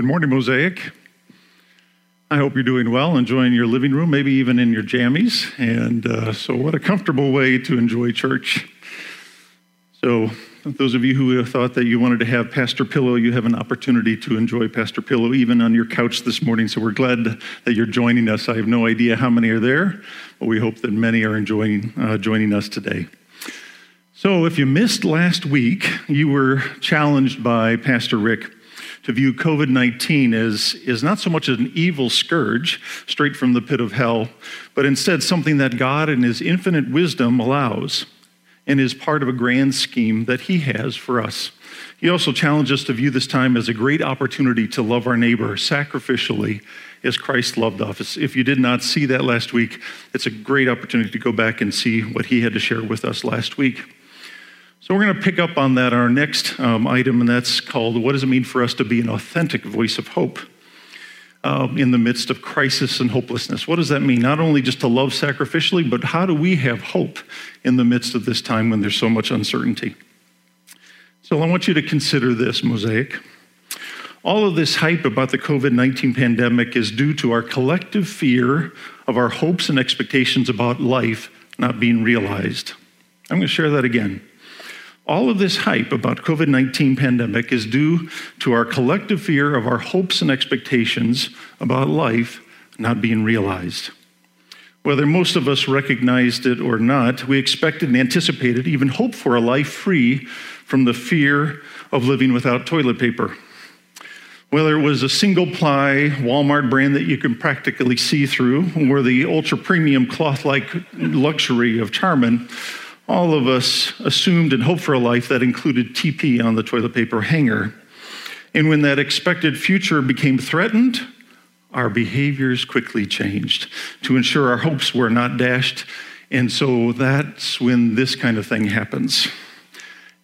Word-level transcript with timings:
Good 0.00 0.06
morning, 0.06 0.30
Mosaic. 0.30 0.92
I 2.30 2.38
hope 2.38 2.54
you're 2.54 2.62
doing 2.62 2.90
well, 2.90 3.18
enjoying 3.18 3.52
your 3.52 3.66
living 3.66 3.92
room, 3.92 4.08
maybe 4.08 4.32
even 4.32 4.58
in 4.58 4.72
your 4.72 4.82
jammies. 4.82 5.52
And 5.58 6.06
uh, 6.06 6.32
so, 6.32 6.56
what 6.56 6.74
a 6.74 6.80
comfortable 6.80 7.32
way 7.32 7.58
to 7.58 7.76
enjoy 7.76 8.12
church. 8.12 8.66
So, 9.92 10.30
those 10.64 10.94
of 10.94 11.04
you 11.04 11.14
who 11.14 11.44
thought 11.44 11.74
that 11.74 11.84
you 11.84 12.00
wanted 12.00 12.20
to 12.20 12.24
have 12.24 12.50
Pastor 12.50 12.86
Pillow, 12.86 13.16
you 13.16 13.32
have 13.32 13.44
an 13.44 13.54
opportunity 13.54 14.16
to 14.16 14.38
enjoy 14.38 14.68
Pastor 14.68 15.02
Pillow 15.02 15.34
even 15.34 15.60
on 15.60 15.74
your 15.74 15.84
couch 15.84 16.22
this 16.22 16.42
morning. 16.42 16.66
So, 16.66 16.80
we're 16.80 16.92
glad 16.92 17.38
that 17.66 17.74
you're 17.74 17.84
joining 17.84 18.26
us. 18.30 18.48
I 18.48 18.56
have 18.56 18.66
no 18.66 18.86
idea 18.86 19.16
how 19.16 19.28
many 19.28 19.50
are 19.50 19.60
there, 19.60 20.00
but 20.38 20.46
we 20.46 20.58
hope 20.58 20.76
that 20.76 20.94
many 20.94 21.24
are 21.24 21.36
enjoying 21.36 21.92
uh, 21.98 22.16
joining 22.16 22.54
us 22.54 22.70
today. 22.70 23.06
So, 24.14 24.46
if 24.46 24.56
you 24.56 24.64
missed 24.64 25.04
last 25.04 25.44
week, 25.44 25.90
you 26.08 26.28
were 26.28 26.60
challenged 26.80 27.44
by 27.44 27.76
Pastor 27.76 28.16
Rick 28.16 28.50
to 29.10 29.14
view 29.14 29.34
COVID 29.34 29.68
19 29.68 30.32
as 30.34 30.74
is 30.86 31.02
not 31.02 31.18
so 31.18 31.30
much 31.30 31.48
an 31.48 31.72
evil 31.74 32.08
scourge 32.08 32.80
straight 33.08 33.34
from 33.34 33.54
the 33.54 33.60
pit 33.60 33.80
of 33.80 33.92
hell, 33.92 34.28
but 34.74 34.86
instead 34.86 35.22
something 35.22 35.56
that 35.56 35.76
God 35.76 36.08
in 36.08 36.22
His 36.22 36.40
infinite 36.40 36.90
wisdom 36.90 37.40
allows 37.40 38.06
and 38.68 38.78
is 38.78 38.94
part 38.94 39.22
of 39.22 39.28
a 39.28 39.32
grand 39.32 39.74
scheme 39.74 40.26
that 40.26 40.42
He 40.42 40.60
has 40.60 40.94
for 40.94 41.20
us. 41.20 41.50
He 41.98 42.08
also 42.08 42.30
challenged 42.30 42.70
us 42.70 42.84
to 42.84 42.92
view 42.92 43.10
this 43.10 43.26
time 43.26 43.56
as 43.56 43.68
a 43.68 43.74
great 43.74 44.00
opportunity 44.00 44.68
to 44.68 44.82
love 44.82 45.08
our 45.08 45.16
neighbor 45.16 45.56
sacrificially 45.56 46.62
as 47.02 47.16
Christ 47.16 47.56
loved 47.56 47.80
us. 47.80 48.16
If 48.16 48.36
you 48.36 48.44
did 48.44 48.60
not 48.60 48.82
see 48.82 49.06
that 49.06 49.24
last 49.24 49.52
week, 49.52 49.80
it's 50.14 50.26
a 50.26 50.30
great 50.30 50.68
opportunity 50.68 51.10
to 51.10 51.18
go 51.18 51.32
back 51.32 51.60
and 51.60 51.74
see 51.74 52.02
what 52.02 52.26
he 52.26 52.42
had 52.42 52.52
to 52.52 52.60
share 52.60 52.82
with 52.82 53.04
us 53.04 53.24
last 53.24 53.58
week. 53.58 53.82
So 54.82 54.94
we're 54.94 55.04
going 55.04 55.16
to 55.16 55.22
pick 55.22 55.38
up 55.38 55.58
on 55.58 55.74
that 55.74 55.92
our 55.92 56.08
next 56.08 56.58
um, 56.58 56.86
item, 56.86 57.20
and 57.20 57.28
that's 57.28 57.60
called 57.60 58.02
What 58.02 58.12
Does 58.12 58.22
It 58.22 58.28
Mean 58.28 58.44
for 58.44 58.62
Us 58.62 58.72
to 58.74 58.84
Be 58.84 59.02
an 59.02 59.10
Authentic 59.10 59.62
Voice 59.62 59.98
of 59.98 60.08
Hope 60.08 60.38
um, 61.44 61.76
in 61.76 61.90
the 61.90 61.98
Midst 61.98 62.30
of 62.30 62.40
Crisis 62.40 62.98
and 62.98 63.10
Hopelessness? 63.10 63.68
What 63.68 63.76
does 63.76 63.90
that 63.90 64.00
mean? 64.00 64.20
Not 64.20 64.40
only 64.40 64.62
just 64.62 64.80
to 64.80 64.88
love 64.88 65.10
sacrificially, 65.10 65.88
but 65.88 66.02
how 66.02 66.24
do 66.24 66.34
we 66.34 66.56
have 66.56 66.80
hope 66.80 67.18
in 67.62 67.76
the 67.76 67.84
midst 67.84 68.14
of 68.14 68.24
this 68.24 68.40
time 68.40 68.70
when 68.70 68.80
there's 68.80 68.96
so 68.96 69.10
much 69.10 69.30
uncertainty? 69.30 69.94
So 71.20 71.42
I 71.42 71.46
want 71.46 71.68
you 71.68 71.74
to 71.74 71.82
consider 71.82 72.32
this, 72.32 72.64
Mosaic. 72.64 73.20
All 74.22 74.46
of 74.46 74.54
this 74.54 74.76
hype 74.76 75.04
about 75.04 75.28
the 75.28 75.38
COVID 75.38 75.72
19 75.72 76.14
pandemic 76.14 76.74
is 76.74 76.90
due 76.90 77.12
to 77.16 77.32
our 77.32 77.42
collective 77.42 78.08
fear 78.08 78.72
of 79.06 79.18
our 79.18 79.28
hopes 79.28 79.68
and 79.68 79.78
expectations 79.78 80.48
about 80.48 80.80
life 80.80 81.30
not 81.58 81.78
being 81.78 82.02
realized. 82.02 82.72
I'm 83.30 83.36
going 83.36 83.42
to 83.42 83.48
share 83.48 83.68
that 83.70 83.84
again. 83.84 84.22
All 85.10 85.28
of 85.28 85.38
this 85.38 85.56
hype 85.56 85.90
about 85.90 86.18
COVID-19 86.18 86.96
pandemic 86.96 87.50
is 87.50 87.66
due 87.66 88.08
to 88.38 88.52
our 88.52 88.64
collective 88.64 89.20
fear 89.20 89.56
of 89.56 89.66
our 89.66 89.78
hopes 89.78 90.22
and 90.22 90.30
expectations 90.30 91.30
about 91.58 91.88
life 91.88 92.40
not 92.78 93.00
being 93.00 93.24
realized. 93.24 93.90
Whether 94.84 95.06
most 95.06 95.34
of 95.34 95.48
us 95.48 95.66
recognized 95.66 96.46
it 96.46 96.60
or 96.60 96.78
not, 96.78 97.26
we 97.26 97.40
expected 97.40 97.88
and 97.88 97.98
anticipated, 97.98 98.68
even 98.68 98.86
hoped 98.86 99.16
for 99.16 99.34
a 99.34 99.40
life 99.40 99.72
free 99.72 100.26
from 100.64 100.84
the 100.84 100.94
fear 100.94 101.60
of 101.90 102.04
living 102.04 102.32
without 102.32 102.64
toilet 102.64 103.00
paper. 103.00 103.36
Whether 104.50 104.78
it 104.78 104.82
was 104.82 105.02
a 105.02 105.08
single 105.08 105.48
ply 105.48 106.12
Walmart 106.20 106.70
brand 106.70 106.94
that 106.94 107.06
you 107.06 107.18
can 107.18 107.36
practically 107.36 107.96
see 107.96 108.26
through, 108.26 108.70
or 108.88 109.02
the 109.02 109.24
ultra 109.24 109.58
premium 109.58 110.06
cloth 110.06 110.44
like 110.44 110.70
luxury 110.92 111.80
of 111.80 111.90
Charmin, 111.90 112.48
all 113.10 113.34
of 113.34 113.48
us 113.48 113.98
assumed 114.00 114.52
and 114.52 114.62
hoped 114.62 114.80
for 114.80 114.94
a 114.94 114.98
life 114.98 115.28
that 115.28 115.42
included 115.42 115.94
TP 115.94 116.42
on 116.42 116.54
the 116.54 116.62
toilet 116.62 116.94
paper 116.94 117.20
hanger. 117.20 117.74
And 118.54 118.68
when 118.68 118.82
that 118.82 119.00
expected 119.00 119.58
future 119.58 120.00
became 120.00 120.38
threatened, 120.38 121.00
our 121.72 121.90
behaviors 121.90 122.64
quickly 122.64 123.06
changed 123.06 123.68
to 124.02 124.16
ensure 124.16 124.48
our 124.48 124.58
hopes 124.58 124.94
were 124.94 125.10
not 125.10 125.36
dashed. 125.36 125.84
And 126.30 126.50
so 126.52 126.92
that's 126.92 127.60
when 127.60 127.96
this 127.96 128.14
kind 128.14 128.38
of 128.38 128.46
thing 128.46 128.66
happens. 128.66 129.26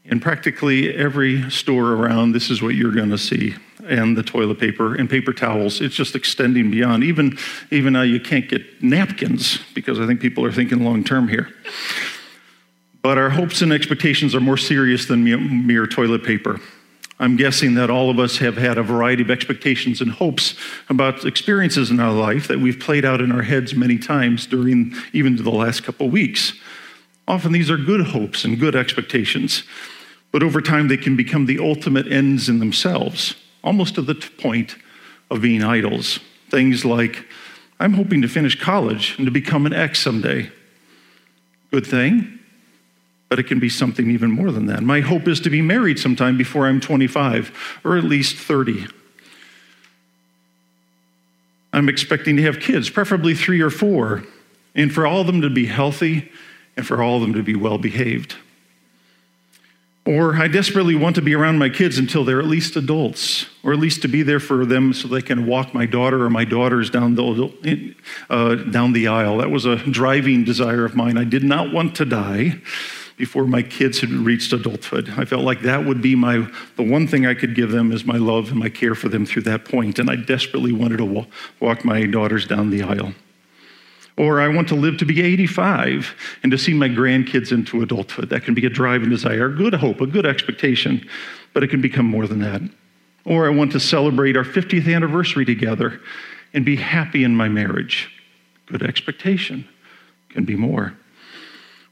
In 0.05 0.21
practically 0.21 0.95
every 0.95 1.51
store 1.51 1.93
around, 1.93 2.33
this 2.33 2.51
is 2.51 2.63
what 2.63 2.77
you're 2.77 2.95
going 2.95 3.11
to 3.11 3.19
see. 3.19 3.57
And 3.85 4.17
the 4.17 4.23
toilet 4.23 4.61
paper 4.61 4.95
and 4.95 5.11
paper 5.11 5.33
towels. 5.33 5.81
It's 5.81 5.95
just 5.95 6.15
extending 6.15 6.71
beyond. 6.71 7.03
Even, 7.03 7.37
even 7.73 7.95
now, 7.95 8.03
you 8.03 8.21
can't 8.21 8.49
get 8.49 8.81
napkins 8.81 9.59
because 9.75 9.99
I 9.99 10.07
think 10.07 10.21
people 10.21 10.45
are 10.45 10.53
thinking 10.53 10.85
long 10.85 11.03
term 11.03 11.27
here. 11.27 11.49
But 13.06 13.19
our 13.19 13.31
hopes 13.31 13.62
and 13.62 13.72
expectations 13.72 14.34
are 14.34 14.41
more 14.41 14.56
serious 14.56 15.06
than 15.06 15.22
mere, 15.65 15.87
toilet 15.87 16.25
paper. 16.25 16.61
I'm 17.21 17.37
guessing 17.37 17.75
that 17.75 17.89
all 17.89 18.11
of 18.11 18.19
us 18.19 18.39
have 18.39 18.56
had 18.56 18.78
a 18.78 18.83
variety 18.83 19.22
of 19.22 19.31
expectations 19.31 20.00
and 20.00 20.11
hopes 20.11 20.56
about 20.89 21.25
experiences 21.25 21.93
in 21.93 22.00
our 22.00 22.11
life 22.11 22.49
that 22.49 22.59
we've 22.59 22.81
played 22.81 23.05
out 23.05 23.21
in 23.21 23.31
our 23.31 23.43
heads 23.43 23.77
many 23.77 23.97
times 23.97 24.45
during 24.45 24.93
even 25.12 25.37
the 25.37 25.53
last 25.53 25.84
couple 25.84 26.11
weeks. 26.11 26.55
Often 27.28 27.53
these 27.53 27.71
are 27.71 27.77
good 27.77 28.09
hopes 28.09 28.45
and 28.45 28.59
good 28.59 28.75
expectations, 28.75 29.62
but 30.33 30.43
over 30.43 30.61
time 30.61 30.89
they 30.89 30.97
can 30.97 31.15
become 31.15 31.47
the 31.47 31.61
ultimate 31.61 32.11
ends 32.11 32.49
in 32.49 32.59
themselves, 32.59 33.37
almost 33.62 33.95
to 33.95 34.03
the 34.03 34.16
point 34.16 34.75
of 35.31 35.43
being 35.43 35.62
idols. 35.62 36.19
Things 36.50 36.84
like, 36.84 37.25
I'm 37.78 37.93
hoping 37.93 38.21
to 38.22 38.28
finish 38.28 38.61
college 38.61 39.15
and 39.16 39.27
to 39.27 39.31
become 39.31 39.65
an 39.65 39.72
X 39.72 40.00
someday. 40.00 40.50
Good 41.71 41.87
thing, 41.87 42.41
but 43.29 43.39
it 43.39 43.45
can 43.45 43.59
be 43.59 43.69
something 43.69 44.11
even 44.11 44.31
more 44.31 44.53
than 44.53 44.67
that. 44.67 44.83
My 44.83 45.01
hope 45.01 45.27
is 45.27 45.41
to 45.41 45.51
be 45.51 45.63
married 45.63 45.99
sometime 45.99 46.37
before 46.37 46.67
I'm 46.67 46.81
25 46.81 47.81
or 47.85 47.97
at 47.97 48.05
least 48.05 48.37
30. 48.37 48.87
I'm 51.73 51.89
expecting 51.89 52.37
to 52.37 52.43
have 52.43 52.61
kids, 52.61 52.89
preferably 52.89 53.35
three 53.35 53.61
or 53.61 53.71
four, 53.71 54.25
and 54.75 54.93
for 54.93 55.07
all 55.07 55.21
of 55.21 55.27
them 55.27 55.43
to 55.43 55.51
be 55.51 55.67
healthy 55.67 56.31
and 56.77 56.87
for 56.87 57.03
all 57.03 57.17
of 57.17 57.23
them 57.23 57.35
to 57.35 57.43
be 57.43 57.57
well 57.57 57.79
behaved. 57.79 58.37
Or 60.07 60.37
I 60.37 60.47
desperately 60.47 60.95
want 60.95 61.17
to 61.17 61.23
be 61.23 61.35
around 61.35 61.59
my 61.59 61.69
kids 61.69 61.99
until 61.99 62.25
they're 62.25 62.39
at 62.39 62.47
least 62.47 62.77
adults, 62.77 63.47
or 63.65 63.73
at 63.73 63.81
least 63.81 64.03
to 64.03 64.09
be 64.09 64.23
there 64.23 64.39
for 64.39 64.65
them 64.65 64.93
so 64.93 65.09
they 65.09 65.21
can 65.21 65.47
walk 65.47 65.75
my 65.75 65.85
daughter 65.85 66.23
or 66.23 66.31
my 66.31 66.45
daughters 66.45 66.91
down 66.91 67.17
the, 67.17 67.95
uh, 68.31 68.55
down 68.55 68.93
the 68.93 69.09
aisle. 69.09 69.39
That 69.39 69.51
was 69.51 69.65
a 69.65 69.77
driving 69.77 70.45
desire 70.45 70.85
of 70.85 70.95
mine. 70.95 71.19
I 71.19 71.25
did 71.25 71.43
not 71.43 71.73
want 71.73 71.97
to 71.97 72.05
die 72.05 72.61
before 73.16 73.47
my 73.47 73.62
kids 73.62 74.00
had 74.00 74.10
reached 74.10 74.53
adulthood. 74.53 75.15
I 75.16 75.25
felt 75.25 75.43
like 75.43 75.62
that 75.62 75.84
would 75.84 76.03
be 76.03 76.15
my 76.15 76.50
the 76.77 76.82
one 76.82 77.06
thing 77.06 77.27
I 77.27 77.34
could 77.34 77.54
give 77.54 77.71
them 77.71 77.93
is 77.93 78.04
my 78.04 78.16
love 78.16 78.50
and 78.50 78.59
my 78.59 78.69
care 78.69 78.94
for 78.94 79.09
them 79.09 79.25
through 79.25 79.43
that 79.43 79.65
point, 79.65 79.99
and 79.99 80.10
I 80.10 80.16
desperately 80.16 80.72
wanted 80.72 80.99
to 80.99 81.27
walk 81.60 81.84
my 81.84 82.04
daughters 82.04 82.47
down 82.47 82.71
the 82.71 82.82
aisle. 82.82 83.15
Or 84.19 84.41
I 84.41 84.49
want 84.49 84.69
to 84.69 84.75
live 84.75 84.97
to 84.99 85.04
be 85.04 85.21
85 85.21 86.15
and 86.43 86.50
to 86.50 86.56
see 86.56 86.72
my 86.72 86.88
grandkids 86.88 87.53
into 87.53 87.82
adulthood. 87.82 88.31
That 88.31 88.44
can 88.44 88.54
be 88.54 88.65
a 88.65 88.71
drive 88.71 89.03
driving 89.03 89.10
desire, 89.10 89.47
a 89.47 89.54
good 89.54 89.75
hope, 89.75 90.00
a 90.00 90.06
good 90.06 90.25
expectation, 90.25 91.06
but 91.53 91.62
it 91.62 91.69
can 91.69 91.83
become 91.83 92.06
more 92.06 92.27
than 92.27 92.38
that. 92.41 92.62
Or 93.27 93.47
I 93.47 93.50
want 93.50 93.72
to 93.72 93.81
celebrate 93.81 94.37
our 94.37 94.44
50th 94.44 94.94
anniversary 94.94 95.44
together 95.44 96.00
and 96.54 96.65
be 96.65 96.77
happy 96.77 97.25
in 97.25 97.37
my 97.37 97.48
marriage. 97.48 98.10
Good 98.66 98.83
expectation 98.83 99.69
can 100.31 100.44
be 100.44 100.56
more. 100.56 100.94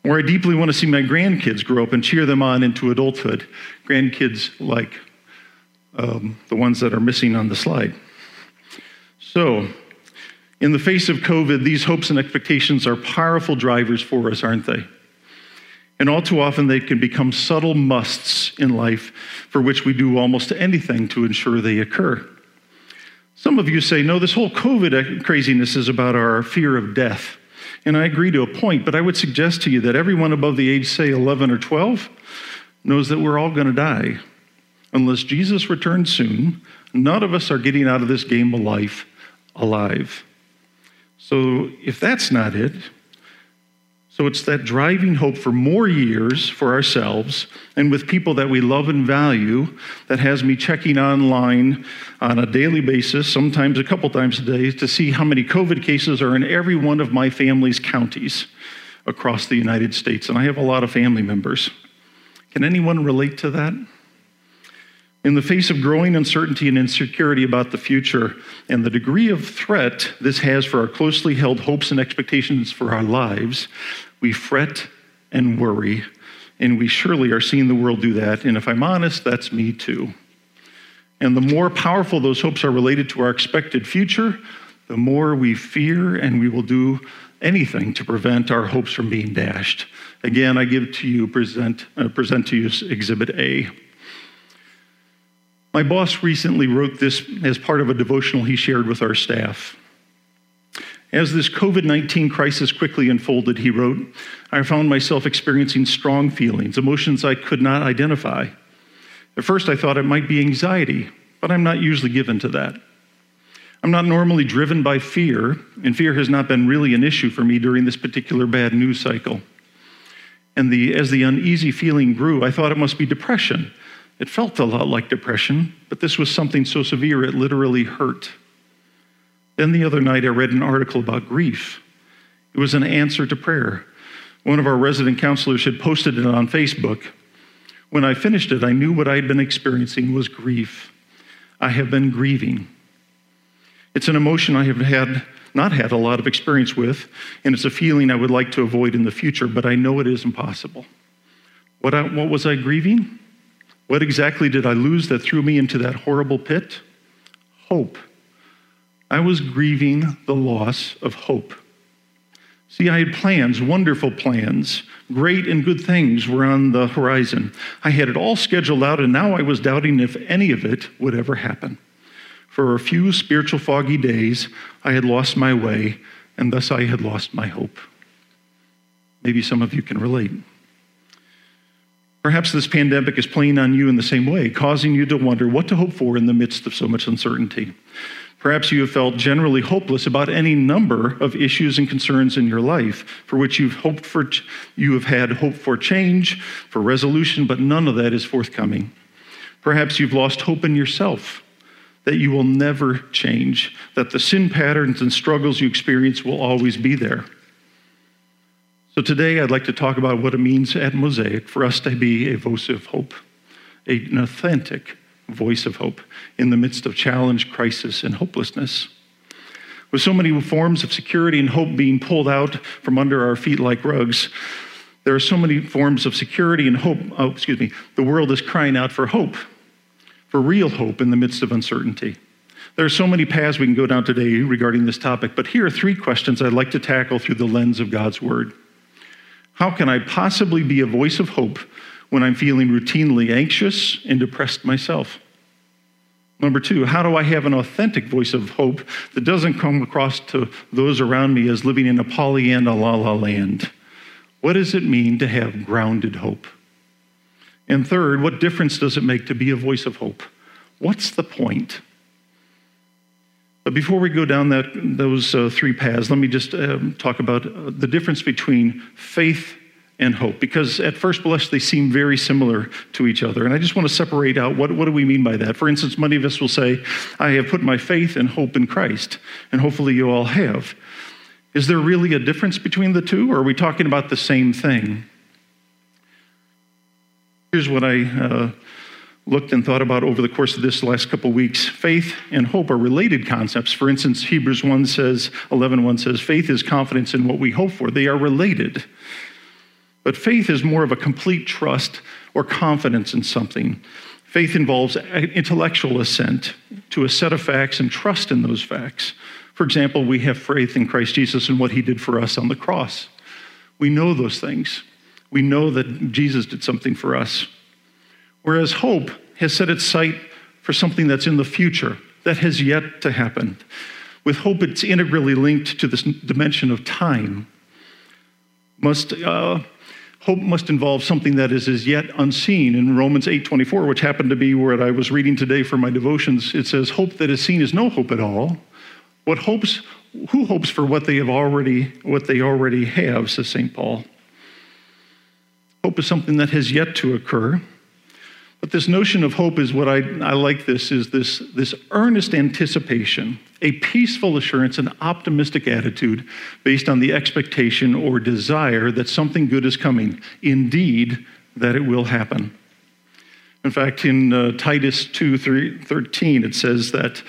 Or 0.05 0.19
I 0.19 0.23
deeply 0.23 0.55
want 0.55 0.69
to 0.69 0.73
see 0.73 0.87
my 0.87 1.03
grandkids 1.03 1.65
grow 1.65 1.83
up 1.83 1.93
and 1.93 2.05
cheer 2.05 2.27
them 2.27 2.43
on 2.43 2.63
into 2.63 2.91
adulthood. 2.91 3.47
Grandkids 3.89 4.51
like 4.61 5.01
um, 5.97 6.39
the 6.49 6.57
ones 6.57 6.81
that 6.81 6.93
are 6.93 7.01
missing 7.01 7.35
on 7.35 7.49
the 7.49 7.57
slide. 7.57 7.95
So, 9.19 9.67
in 10.61 10.73
the 10.73 10.79
face 10.79 11.09
of 11.09 11.19
COVID, 11.19 11.65
these 11.65 11.85
hopes 11.85 12.11
and 12.11 12.19
expectations 12.19 12.87
are 12.87 12.97
powerful 12.97 13.57
drivers 13.57 14.03
for 14.03 14.31
us, 14.31 14.45
aren't 14.45 14.67
they? 14.67 14.85
And 15.99 16.11
all 16.11 16.23
too 16.23 16.41
often, 16.41 16.67
they 16.67 16.81
can 16.81 17.01
become 17.01 17.33
subtle 17.33 17.75
musts 17.75 18.53
in 18.59 18.71
life 18.71 19.13
for 19.49 19.63
which 19.63 19.85
we 19.85 19.93
do 19.93 20.19
almost 20.19 20.53
anything 20.53 21.09
to 21.09 21.25
ensure 21.25 21.61
they 21.61 21.79
occur. 21.79 22.29
Some 23.37 23.59
of 23.59 23.69
you 23.69 23.81
say, 23.81 24.03
no, 24.03 24.19
this 24.19 24.33
whole 24.33 24.51
COVID 24.51 25.25
craziness 25.25 25.77
is 25.77 25.89
about 25.89 26.17
our 26.17 26.43
fear 26.43 26.77
of 26.77 26.95
death. 26.95 27.37
And 27.85 27.97
I 27.97 28.05
agree 28.05 28.31
to 28.31 28.43
a 28.43 28.47
point, 28.47 28.85
but 28.85 28.95
I 28.95 29.01
would 29.01 29.17
suggest 29.17 29.63
to 29.63 29.71
you 29.71 29.81
that 29.83 29.97
everyone 29.97 30.33
above 30.33 30.57
the 30.57 30.71
age, 30.71 30.89
say 30.89 31.11
11 31.11 31.51
or 31.51 31.59
12, 31.59 32.09
knows 32.83 33.09
that 33.09 33.19
we're 33.19 33.39
all 33.39 33.51
going 33.51 33.67
to 33.67 33.73
die. 33.73 34.19
Unless 34.93 35.25
Jesus 35.25 35.69
returns 35.69 36.13
soon, 36.15 36.63
none 36.93 37.23
of 37.23 37.35
us 37.35 37.51
are 37.51 37.59
getting 37.59 37.87
out 37.87 38.01
of 38.01 38.09
this 38.09 38.25
game 38.25 38.55
of 38.55 38.61
life 38.61 39.07
alive. 39.57 40.25
So 41.19 41.71
if 41.83 42.01
that's 42.01 42.31
not 42.31 42.55
it, 42.55 42.73
so 44.17 44.29
it's 44.29 44.43
that 44.43 44.65
driving 44.65 45.17
hope 45.17 45.37
for 45.37 45.51
more 45.51 45.89
years 45.89 46.49
for 46.49 46.73
ourselves 46.73 47.49
and 47.75 47.91
with 47.91 48.07
people 48.07 48.33
that 48.35 48.49
we 48.49 48.61
love 48.61 48.89
and 48.89 49.05
value 49.05 49.67
that 50.07 50.21
has 50.21 50.45
me 50.45 50.55
checking 50.55 50.99
online 50.99 51.85
on 52.21 52.39
a 52.39 52.47
daily 52.47 52.81
basis, 52.81 53.33
sometimes 53.33 53.77
a 53.77 53.83
couple 53.83 54.09
times 54.09 54.39
a 54.39 54.43
day, 54.43 54.71
to 54.71 54.87
see 54.87 55.11
how 55.11 55.25
many 55.25 55.43
COVID 55.43 55.83
cases 55.83 56.23
are 56.23 56.37
in 56.37 56.45
every 56.45 56.77
one 56.77 57.01
of 57.01 57.13
my 57.13 57.29
family's 57.29 57.81
counties 57.81 58.47
across 59.05 59.47
the 59.47 59.57
United 59.57 59.93
States. 59.93 60.29
And 60.29 60.39
I 60.39 60.45
have 60.45 60.59
a 60.59 60.63
lot 60.63 60.85
of 60.85 60.93
family 60.93 61.23
members. 61.23 61.71
Can 62.53 62.63
anyone 62.63 63.03
relate 63.03 63.37
to 63.39 63.51
that? 63.51 63.75
In 65.25 65.35
the 65.35 65.43
face 65.43 65.71
of 65.71 65.81
growing 65.81 66.17
uncertainty 66.17 66.69
and 66.69 66.77
insecurity 66.77 67.45
about 67.45 67.71
the 67.71 67.79
future 67.79 68.37
and 68.69 68.85
the 68.85 68.91
degree 68.91 69.31
of 69.31 69.49
threat 69.49 70.13
this 70.21 70.39
has 70.41 70.67
for 70.67 70.81
our 70.81 70.87
closely 70.87 71.35
held 71.35 71.61
hopes 71.61 71.91
and 71.91 71.99
expectations 71.99 72.71
for 72.71 72.95
our 72.95 73.03
lives, 73.03 73.67
we 74.25 74.33
fret 74.33 74.89
and 75.33 75.61
worry, 75.61 76.03
and 76.59 76.79
we 76.79 76.89
surely 76.89 77.31
are 77.31 77.43
seeing 77.43 77.69
the 77.69 77.75
world 77.75 78.01
do 78.01 78.15
that. 78.15 78.47
And 78.47 78.57
if 78.57 78.67
I'm 78.67 78.83
honest, 78.83 79.23
that's 79.23 79.53
me 79.53 79.71
too. 79.71 80.15
And 81.21 81.37
the 81.37 81.43
more 81.43 81.69
powerful 81.69 82.21
those 82.21 82.41
hopes 82.41 82.65
are 82.65 82.71
related 82.71 83.11
to 83.11 83.21
our 83.21 83.29
expected 83.29 83.87
future, 83.87 84.39
the 84.89 84.97
more 84.97 85.35
we 85.35 85.55
fear 85.55 86.17
and 86.17 86.41
we 86.41 86.49
will 86.49 86.63
do 86.63 87.01
anything 87.43 87.93
to 87.93 88.03
prevent 88.03 88.51
our 88.51 88.65
hopes 88.65 88.95
from 88.95 89.11
being 89.11 89.35
dashed. 89.35 89.85
Again, 90.23 90.57
I 90.57 90.65
give 90.65 90.93
to 90.93 91.07
you, 91.07 91.27
present, 91.27 91.85
uh, 91.99 92.09
present 92.09 92.47
to 92.47 92.57
you 92.57 92.71
Exhibit 92.91 93.29
A. 93.39 93.69
My 95.75 95.83
boss 95.83 96.23
recently 96.23 96.67
wrote 96.67 96.99
this 96.99 97.23
as 97.43 97.59
part 97.59 97.83
of 97.83 97.91
a 97.91 97.95
devotional 97.95 98.47
he 98.47 98.57
shared 98.57 98.87
with 98.87 99.03
our 99.03 99.15
staff. 99.15 99.77
As 101.15 101.33
this 101.33 101.49
COVID 101.49 101.85
19 101.85 102.29
crisis 102.29 102.73
quickly 102.73 103.09
unfolded, 103.09 103.59
he 103.59 103.71
wrote, 103.71 104.05
I 104.51 104.63
found 104.65 104.89
myself 104.89 105.27
experiencing 105.27 105.87
strong 105.87 106.29
feelings, 106.29 106.77
emotions 106.77 107.25
I 107.25 107.37
could 107.37 107.63
not 107.63 107.83
identify. 107.83 108.49
At 109.37 109.45
first, 109.45 109.69
I 109.69 109.77
thought 109.77 109.97
it 109.97 110.03
might 110.03 110.27
be 110.27 110.41
anxiety, 110.41 111.09
but 111.41 111.53
I'm 111.53 111.63
not 111.63 111.79
usually 111.79 112.11
given 112.11 112.41
to 112.41 112.49
that. 112.49 112.75
I'm 113.85 113.93
not 113.93 114.07
normally 114.07 114.43
driven 114.43 114.83
by 114.83 114.99
fear, 114.99 115.57
and 115.85 115.97
fear 115.97 116.15
has 116.15 116.29
not 116.29 116.49
been 116.49 116.67
really 116.67 116.95
an 116.95 117.05
issue 117.05 117.31
for 117.31 117.45
me 117.45 117.61
during 117.61 117.85
this 117.85 117.97
particular 117.97 118.47
bad 118.47 118.75
news 118.75 118.99
cycle. 118.99 119.41
And 120.57 120.73
the, 120.73 120.97
as 120.97 121.11
the 121.11 121.23
uneasy 121.23 121.71
feeling 121.71 122.15
grew, 122.15 122.43
I 122.43 122.51
thought 122.51 122.73
it 122.73 122.79
must 122.79 122.99
be 122.99 123.07
depression 123.07 123.73
it 124.19 124.29
felt 124.29 124.59
a 124.59 124.65
lot 124.65 124.87
like 124.87 125.09
depression, 125.09 125.75
but 125.89 126.01
this 126.01 126.19
was 126.19 126.33
something 126.33 126.65
so 126.65 126.83
severe 126.83 127.25
it 127.25 127.35
literally 127.35 127.85
hurt. 127.85 128.31
Then 129.57 129.73
the 129.73 129.85
other 129.85 130.01
night, 130.01 130.25
I 130.25 130.29
read 130.29 130.51
an 130.51 130.63
article 130.63 131.01
about 131.01 131.29
grief. 131.29 131.83
It 132.55 132.61
was 132.61 132.75
an 132.75 132.83
answer 132.83 133.27
to 133.27 133.37
prayer. 133.37 133.85
One 134.43 134.59
of 134.59 134.67
our 134.67 134.77
resident 134.77 135.19
counselors 135.19 135.65
had 135.65 135.81
posted 135.81 136.19
it 136.19 136.27
on 136.27 136.49
Facebook. 136.49 137.07
When 137.91 138.05
I 138.05 138.15
finished 138.15 138.53
it, 138.53 138.65
I 138.65 138.73
knew 138.73 138.93
what 138.93 139.09
I 139.09 139.15
had 139.15 139.29
been 139.29 139.41
experiencing 139.41 140.13
was 140.13 140.29
grief. 140.29 140.93
I 141.61 141.69
have 141.69 141.91
been 141.91 142.11
grieving. 142.11 142.69
It's 143.95 144.09
an 144.09 144.17
emotion 144.17 144.57
I 144.57 144.65
have 144.65 144.79
had 144.79 145.23
not 145.55 145.73
had 145.73 145.93
a 145.93 145.97
lot 145.97 146.19
of 146.19 146.27
experience 146.27 146.77
with, 146.77 147.09
and 147.45 147.55
it's 147.55 147.65
a 147.65 147.71
feeling 147.71 148.11
I 148.11 148.17
would 148.17 148.31
like 148.31 148.51
to 148.53 148.63
avoid 148.63 148.95
in 148.95 149.05
the 149.05 149.13
future, 149.13 149.47
but 149.47 149.65
I 149.65 149.77
know 149.77 150.01
it 150.01 150.07
is 150.09 150.25
impossible. 150.25 150.85
What, 151.81 151.95
I, 151.95 152.03
what 152.03 152.29
was 152.29 152.45
I 152.45 152.57
grieving? 152.57 153.19
What 153.87 154.03
exactly 154.03 154.49
did 154.49 154.67
I 154.67 154.73
lose 154.73 155.09
that 155.09 155.21
threw 155.21 155.43
me 155.43 155.59
into 155.59 155.79
that 155.79 155.95
horrible 155.95 156.39
pit? 156.39 156.81
Hope. 157.69 157.97
I 159.15 159.21
was 159.21 159.41
grieving 159.41 160.17
the 160.27 160.35
loss 160.35 160.97
of 161.01 161.15
hope. 161.15 161.55
See, 162.69 162.89
I 162.89 162.99
had 162.99 163.13
plans, 163.15 163.63
wonderful 163.63 164.11
plans. 164.11 164.83
Great 165.13 165.47
and 165.47 165.65
good 165.65 165.81
things 165.81 166.27
were 166.27 166.45
on 166.45 166.73
the 166.73 166.89
horizon. 166.89 167.53
I 167.85 167.91
had 167.91 168.09
it 168.09 168.17
all 168.17 168.35
scheduled 168.35 168.83
out, 168.83 168.99
and 168.99 169.13
now 169.13 169.37
I 169.37 169.43
was 169.43 169.61
doubting 169.61 170.01
if 170.01 170.17
any 170.27 170.51
of 170.51 170.65
it 170.65 170.89
would 170.99 171.15
ever 171.15 171.37
happen. 171.37 171.79
For 172.49 172.75
a 172.75 172.81
few 172.81 173.13
spiritual 173.13 173.61
foggy 173.61 173.99
days, 173.99 174.49
I 174.83 174.91
had 174.91 175.05
lost 175.05 175.37
my 175.37 175.55
way, 175.55 176.01
and 176.37 176.53
thus 176.53 176.73
I 176.73 176.83
had 176.83 177.01
lost 177.01 177.35
my 177.35 177.47
hope. 177.47 177.79
Maybe 179.23 179.43
some 179.43 179.63
of 179.63 179.73
you 179.73 179.83
can 179.83 179.99
relate. 179.99 180.33
Perhaps 182.25 182.51
this 182.51 182.67
pandemic 182.67 183.17
is 183.17 183.29
playing 183.29 183.59
on 183.59 183.75
you 183.75 183.89
in 183.89 183.95
the 183.95 184.03
same 184.03 184.27
way, 184.27 184.51
causing 184.51 184.93
you 184.93 185.07
to 185.07 185.17
wonder 185.17 185.47
what 185.47 185.69
to 185.69 185.77
hope 185.77 185.93
for 185.93 186.17
in 186.17 186.27
the 186.27 186.35
midst 186.35 186.67
of 186.67 186.75
so 186.75 186.89
much 186.89 187.07
uncertainty. 187.07 187.75
Perhaps 188.45 188.71
you 188.71 188.83
have 188.83 188.91
felt 188.91 189.17
generally 189.17 189.63
hopeless 189.63 190.07
about 190.07 190.29
any 190.29 190.55
number 190.55 191.17
of 191.23 191.35
issues 191.35 191.79
and 191.79 191.89
concerns 191.89 192.37
in 192.37 192.47
your 192.47 192.61
life 192.61 192.99
for 193.27 193.39
which 193.39 193.59
you've 193.59 193.77
hoped 193.77 194.05
for 194.05 194.31
you 194.77 194.93
have 194.93 195.05
had 195.05 195.33
hope 195.33 195.55
for 195.55 195.79
change, 195.79 196.43
for 196.69 196.83
resolution, 196.83 197.47
but 197.47 197.59
none 197.59 197.89
of 197.89 197.95
that 197.95 198.13
is 198.13 198.23
forthcoming. 198.23 198.93
Perhaps 199.63 199.99
you've 199.99 200.13
lost 200.13 200.43
hope 200.43 200.63
in 200.63 200.77
yourself 200.77 201.43
that 202.05 202.17
you 202.17 202.31
will 202.31 202.45
never 202.45 202.99
change, 203.13 203.75
that 203.95 204.11
the 204.11 204.21
sin 204.21 204.51
patterns 204.51 205.01
and 205.01 205.11
struggles 205.11 205.63
you 205.63 205.67
experience 205.67 206.23
will 206.23 206.39
always 206.39 206.77
be 206.77 206.95
there. 206.95 207.25
So 208.95 209.01
today 209.01 209.41
I'd 209.41 209.51
like 209.51 209.65
to 209.65 209.73
talk 209.73 209.97
about 209.97 210.23
what 210.23 210.35
it 210.35 210.39
means 210.39 210.77
at 210.77 210.93
Mosaic 210.93 211.49
for 211.49 211.65
us 211.65 211.81
to 211.81 211.97
be 211.97 212.31
a 212.31 212.37
voice 212.37 212.69
of 212.69 212.85
hope, 212.85 213.15
an 213.87 214.19
authentic 214.19 214.99
voice 215.29 215.67
of 215.67 215.77
hope 215.77 216.01
in 216.39 216.51
the 216.51 216.57
midst 216.57 216.87
of 216.87 216.95
challenge, 216.95 217.51
crisis, 217.51 218.03
and 218.03 218.15
hopelessness. 218.15 218.89
With 219.91 220.03
so 220.03 220.13
many 220.13 220.41
forms 220.41 220.83
of 220.83 220.93
security 220.93 221.39
and 221.39 221.49
hope 221.49 221.77
being 221.77 222.01
pulled 222.01 222.29
out 222.29 222.57
from 222.83 222.99
under 222.99 223.27
our 223.27 223.37
feet 223.37 223.61
like 223.61 223.85
rugs, 223.85 224.29
there 225.05 225.15
are 225.15 225.21
so 225.21 225.37
many 225.37 225.61
forms 225.61 226.07
of 226.07 226.17
security 226.17 226.67
and 226.67 226.77
hope. 226.77 226.99
Oh, 227.19 227.31
excuse 227.31 227.61
me. 227.61 227.71
The 227.95 228.03
world 228.03 228.33
is 228.33 228.41
crying 228.41 228.77
out 228.77 228.91
for 228.91 229.07
hope, 229.07 229.37
for 230.29 230.41
real 230.41 230.69
hope 230.69 231.01
in 231.01 231.11
the 231.11 231.17
midst 231.17 231.43
of 231.43 231.53
uncertainty. 231.53 232.17
There 232.77 232.85
are 232.85 232.91
so 232.91 233.07
many 233.07 233.25
paths 233.25 233.59
we 233.59 233.67
can 233.67 233.75
go 233.75 233.87
down 233.87 234.05
today 234.05 234.39
regarding 234.39 234.85
this 234.87 234.99
topic, 234.99 235.37
but 235.37 235.47
here 235.47 235.67
are 235.67 235.71
three 235.71 235.95
questions 235.95 236.43
I'd 236.43 236.53
like 236.53 236.73
to 236.73 236.81
tackle 236.81 237.19
through 237.19 237.37
the 237.37 237.45
lens 237.45 237.79
of 237.79 237.91
God's 237.91 238.21
Word. 238.21 238.53
How 239.53 239.71
can 239.71 239.89
I 239.89 240.01
possibly 240.01 240.65
be 240.65 240.81
a 240.81 240.87
voice 240.87 241.21
of 241.21 241.29
hope 241.29 241.61
when 242.11 242.23
I'm 242.23 242.35
feeling 242.35 242.69
routinely 242.69 243.35
anxious 243.35 243.99
and 244.07 244.21
depressed 244.21 244.65
myself? 244.65 245.19
Number 246.41 246.61
two, 246.61 246.85
how 246.85 247.03
do 247.03 247.17
I 247.17 247.23
have 247.23 247.47
an 247.47 247.55
authentic 247.55 248.07
voice 248.07 248.35
of 248.35 248.51
hope 248.51 248.83
that 249.15 249.23
doesn't 249.23 249.59
come 249.59 249.83
across 249.83 250.21
to 250.21 250.51
those 250.73 251.01
around 251.01 251.35
me 251.35 251.49
as 251.49 251.65
living 251.65 251.87
in 251.87 251.99
a 251.99 252.05
Pollyanna 252.05 252.75
la 252.75 252.95
la 252.97 253.13
land? 253.13 253.71
What 254.41 254.55
does 254.55 254.75
it 254.75 254.83
mean 254.83 255.19
to 255.21 255.29
have 255.29 255.65
grounded 255.65 256.17
hope? 256.17 256.47
And 257.69 257.87
third, 257.87 258.21
what 258.21 258.41
difference 258.41 258.79
does 258.79 258.97
it 258.97 259.03
make 259.03 259.27
to 259.27 259.35
be 259.35 259.51
a 259.51 259.57
voice 259.57 259.87
of 259.87 259.97
hope? 259.97 260.23
What's 260.81 261.13
the 261.13 261.23
point? 261.23 261.81
But 263.63 263.73
before 263.73 263.99
we 263.99 264.11
go 264.11 264.27
down 264.27 264.51
that, 264.51 264.67
those 264.75 265.35
uh, 265.35 265.49
three 265.51 265.73
paths, 265.73 266.11
let 266.11 266.19
me 266.19 266.29
just 266.29 266.53
um, 266.53 266.95
talk 266.99 267.21
about 267.21 267.47
uh, 267.47 267.71
the 267.71 267.87
difference 267.87 268.21
between 268.21 268.83
faith 268.95 269.57
and 269.99 270.15
hope, 270.15 270.41
because 270.41 270.81
at 270.81 270.97
first 270.97 271.23
blush 271.23 271.51
they 271.51 271.59
seem 271.59 271.91
very 271.91 272.17
similar 272.17 272.69
to 272.93 273.07
each 273.07 273.23
other. 273.23 273.45
And 273.45 273.55
I 273.55 273.59
just 273.59 273.77
want 273.77 273.89
to 273.89 273.95
separate 273.95 274.37
out 274.37 274.57
what, 274.57 274.73
what 274.73 274.87
do 274.87 274.93
we 274.93 275.05
mean 275.05 275.23
by 275.23 275.37
that. 275.37 275.57
For 275.57 275.69
instance, 275.69 275.97
many 275.97 276.17
of 276.17 276.25
us 276.25 276.41
will 276.41 276.49
say, 276.49 276.83
I 277.21 277.31
have 277.31 277.47
put 277.47 277.63
my 277.63 277.79
faith 277.79 278.17
and 278.17 278.29
hope 278.29 278.57
in 278.57 278.67
Christ, 278.67 279.19
and 279.53 279.61
hopefully 279.61 279.95
you 279.95 280.11
all 280.11 280.25
have. 280.25 280.75
Is 281.55 281.69
there 281.69 281.79
really 281.79 282.13
a 282.15 282.19
difference 282.19 282.59
between 282.59 282.93
the 282.93 283.03
two, 283.03 283.33
or 283.33 283.39
are 283.39 283.43
we 283.45 283.55
talking 283.55 283.87
about 283.87 284.09
the 284.09 284.17
same 284.17 284.53
thing? 284.53 285.05
Here's 287.53 287.69
what 287.69 287.85
I 287.85 288.03
uh, 288.03 288.51
looked 289.27 289.53
and 289.53 289.65
thought 289.65 289.81
about 289.81 290.03
over 290.03 290.21
the 290.21 290.29
course 290.29 290.57
of 290.57 290.63
this 290.63 290.83
last 290.83 291.09
couple 291.09 291.31
weeks 291.33 291.67
faith 291.67 292.15
and 292.31 292.47
hope 292.47 292.71
are 292.71 292.77
related 292.77 293.27
concepts 293.27 293.73
for 293.73 293.89
instance 293.89 294.23
hebrews 294.23 294.63
1 294.63 294.85
says 294.85 295.31
11 295.51 295.83
1 295.83 295.99
says 295.99 296.21
faith 296.21 296.51
is 296.51 296.63
confidence 296.63 297.15
in 297.15 297.27
what 297.27 297.39
we 297.39 297.51
hope 297.51 297.71
for 297.71 297.91
they 297.91 298.07
are 298.07 298.19
related 298.19 298.85
but 300.05 300.17
faith 300.17 300.49
is 300.49 300.63
more 300.63 300.85
of 300.85 300.93
a 300.93 300.97
complete 300.97 301.47
trust 301.47 302.01
or 302.35 302.45
confidence 302.45 303.15
in 303.15 303.23
something. 303.23 303.83
Faith 304.25 304.55
involves 304.55 304.97
intellectual 304.97 306.01
assent 306.01 306.55
to 306.91 307.05
a 307.05 307.09
set 307.09 307.33
of 307.33 307.43
facts 307.43 307.81
and 307.81 307.91
trust 307.91 308.31
in 308.31 308.43
those 308.43 308.63
facts. 308.63 309.15
For 309.55 309.65
example 309.65 310.05
we 310.05 310.21
have 310.21 310.39
faith 310.39 310.77
in 310.77 310.87
christ 310.87 311.15
jesus 311.15 311.49
and 311.49 311.59
what 311.59 311.71
he 311.71 311.83
did 311.83 312.01
for 312.01 312.21
us 312.21 312.39
on 312.39 312.49
the 312.49 312.57
cross. 312.57 313.09
We 313.79 313.91
know 313.91 314.15
those 314.15 314.41
things. 314.41 314.83
We 315.31 315.43
know 315.43 315.71
that 315.71 316.13
jesus 316.13 316.47
did 316.47 316.63
something 316.63 316.95
for 316.95 317.17
us. 317.17 317.47
Whereas 318.43 318.73
hope 318.73 319.11
has 319.37 319.55
set 319.55 319.71
its 319.71 319.85
sight 319.85 320.17
for 320.63 320.73
something 320.73 321.09
that's 321.09 321.27
in 321.27 321.37
the 321.37 321.45
future, 321.45 321.99
that 322.25 322.39
has 322.39 322.63
yet 322.63 323.01
to 323.03 323.11
happen. 323.11 323.59
With 324.25 324.39
hope, 324.39 324.63
it's 324.63 324.83
integrally 324.83 325.35
linked 325.35 325.79
to 325.81 325.87
this 325.87 326.03
dimension 326.03 326.71
of 326.71 326.85
time. 326.85 327.47
Must, 328.79 329.13
uh, 329.13 329.61
hope 330.25 330.39
must 330.39 330.71
involve 330.71 331.05
something 331.05 331.37
that 331.37 331.53
is 331.53 331.69
as 331.69 331.87
yet 331.87 332.07
unseen. 332.17 332.75
In 332.75 332.97
Romans 332.97 333.29
8:24, 333.29 333.87
which 333.87 334.01
happened 334.01 334.31
to 334.31 334.37
be 334.37 334.55
where 334.55 334.83
I 334.83 334.91
was 334.91 335.11
reading 335.11 335.37
today 335.37 335.63
for 335.63 335.77
my 335.77 335.91
devotions, 335.91 336.55
it 336.55 336.67
says, 336.67 336.91
"Hope 336.91 337.19
that 337.19 337.31
is 337.31 337.43
seen 337.43 337.61
is 337.61 337.75
no 337.75 337.91
hope 337.91 338.11
at 338.11 338.21
all." 338.21 338.59
What 339.25 339.39
hopes? 339.39 339.83
Who 340.31 340.47
hopes 340.47 340.71
for 340.71 340.85
what 340.85 341.05
they 341.05 341.17
have 341.17 341.29
already 341.29 341.93
what 342.03 342.27
they 342.27 342.41
already 342.41 342.85
have? 342.85 343.31
Says 343.31 343.49
St. 343.49 343.73
Paul. 343.73 344.05
Hope 345.85 345.99
is 345.99 346.07
something 346.07 346.39
that 346.39 346.51
has 346.51 346.73
yet 346.73 346.95
to 346.97 347.15
occur. 347.15 347.61
But 348.65 348.71
this 348.71 348.89
notion 348.89 349.23
of 349.25 349.35
hope 349.35 349.59
is 349.59 349.75
what 349.75 349.91
I, 349.91 349.97
I 350.23 350.33
like 350.33 350.65
this 350.65 350.91
is 350.91 351.11
this, 351.11 351.43
this 351.55 351.75
earnest 351.91 352.33
anticipation, 352.33 353.39
a 353.61 353.73
peaceful 353.73 354.39
assurance, 354.39 354.79
an 354.79 354.91
optimistic 355.03 355.69
attitude 355.69 356.27
based 356.65 356.89
on 356.89 356.99
the 356.99 357.13
expectation 357.13 357.95
or 357.95 358.19
desire 358.19 358.91
that 358.93 359.07
something 359.07 359.49
good 359.49 359.67
is 359.67 359.77
coming. 359.77 360.19
Indeed, 360.41 361.27
that 361.57 361.77
it 361.77 361.83
will 361.83 362.05
happen. 362.05 362.57
In 363.65 363.71
fact, 363.71 364.07
in 364.07 364.33
uh, 364.33 364.53
Titus 364.53 365.05
2 365.05 365.37
3, 365.37 365.85
13, 365.85 366.43
it 366.43 366.55
says 366.55 366.91
that 366.93 367.23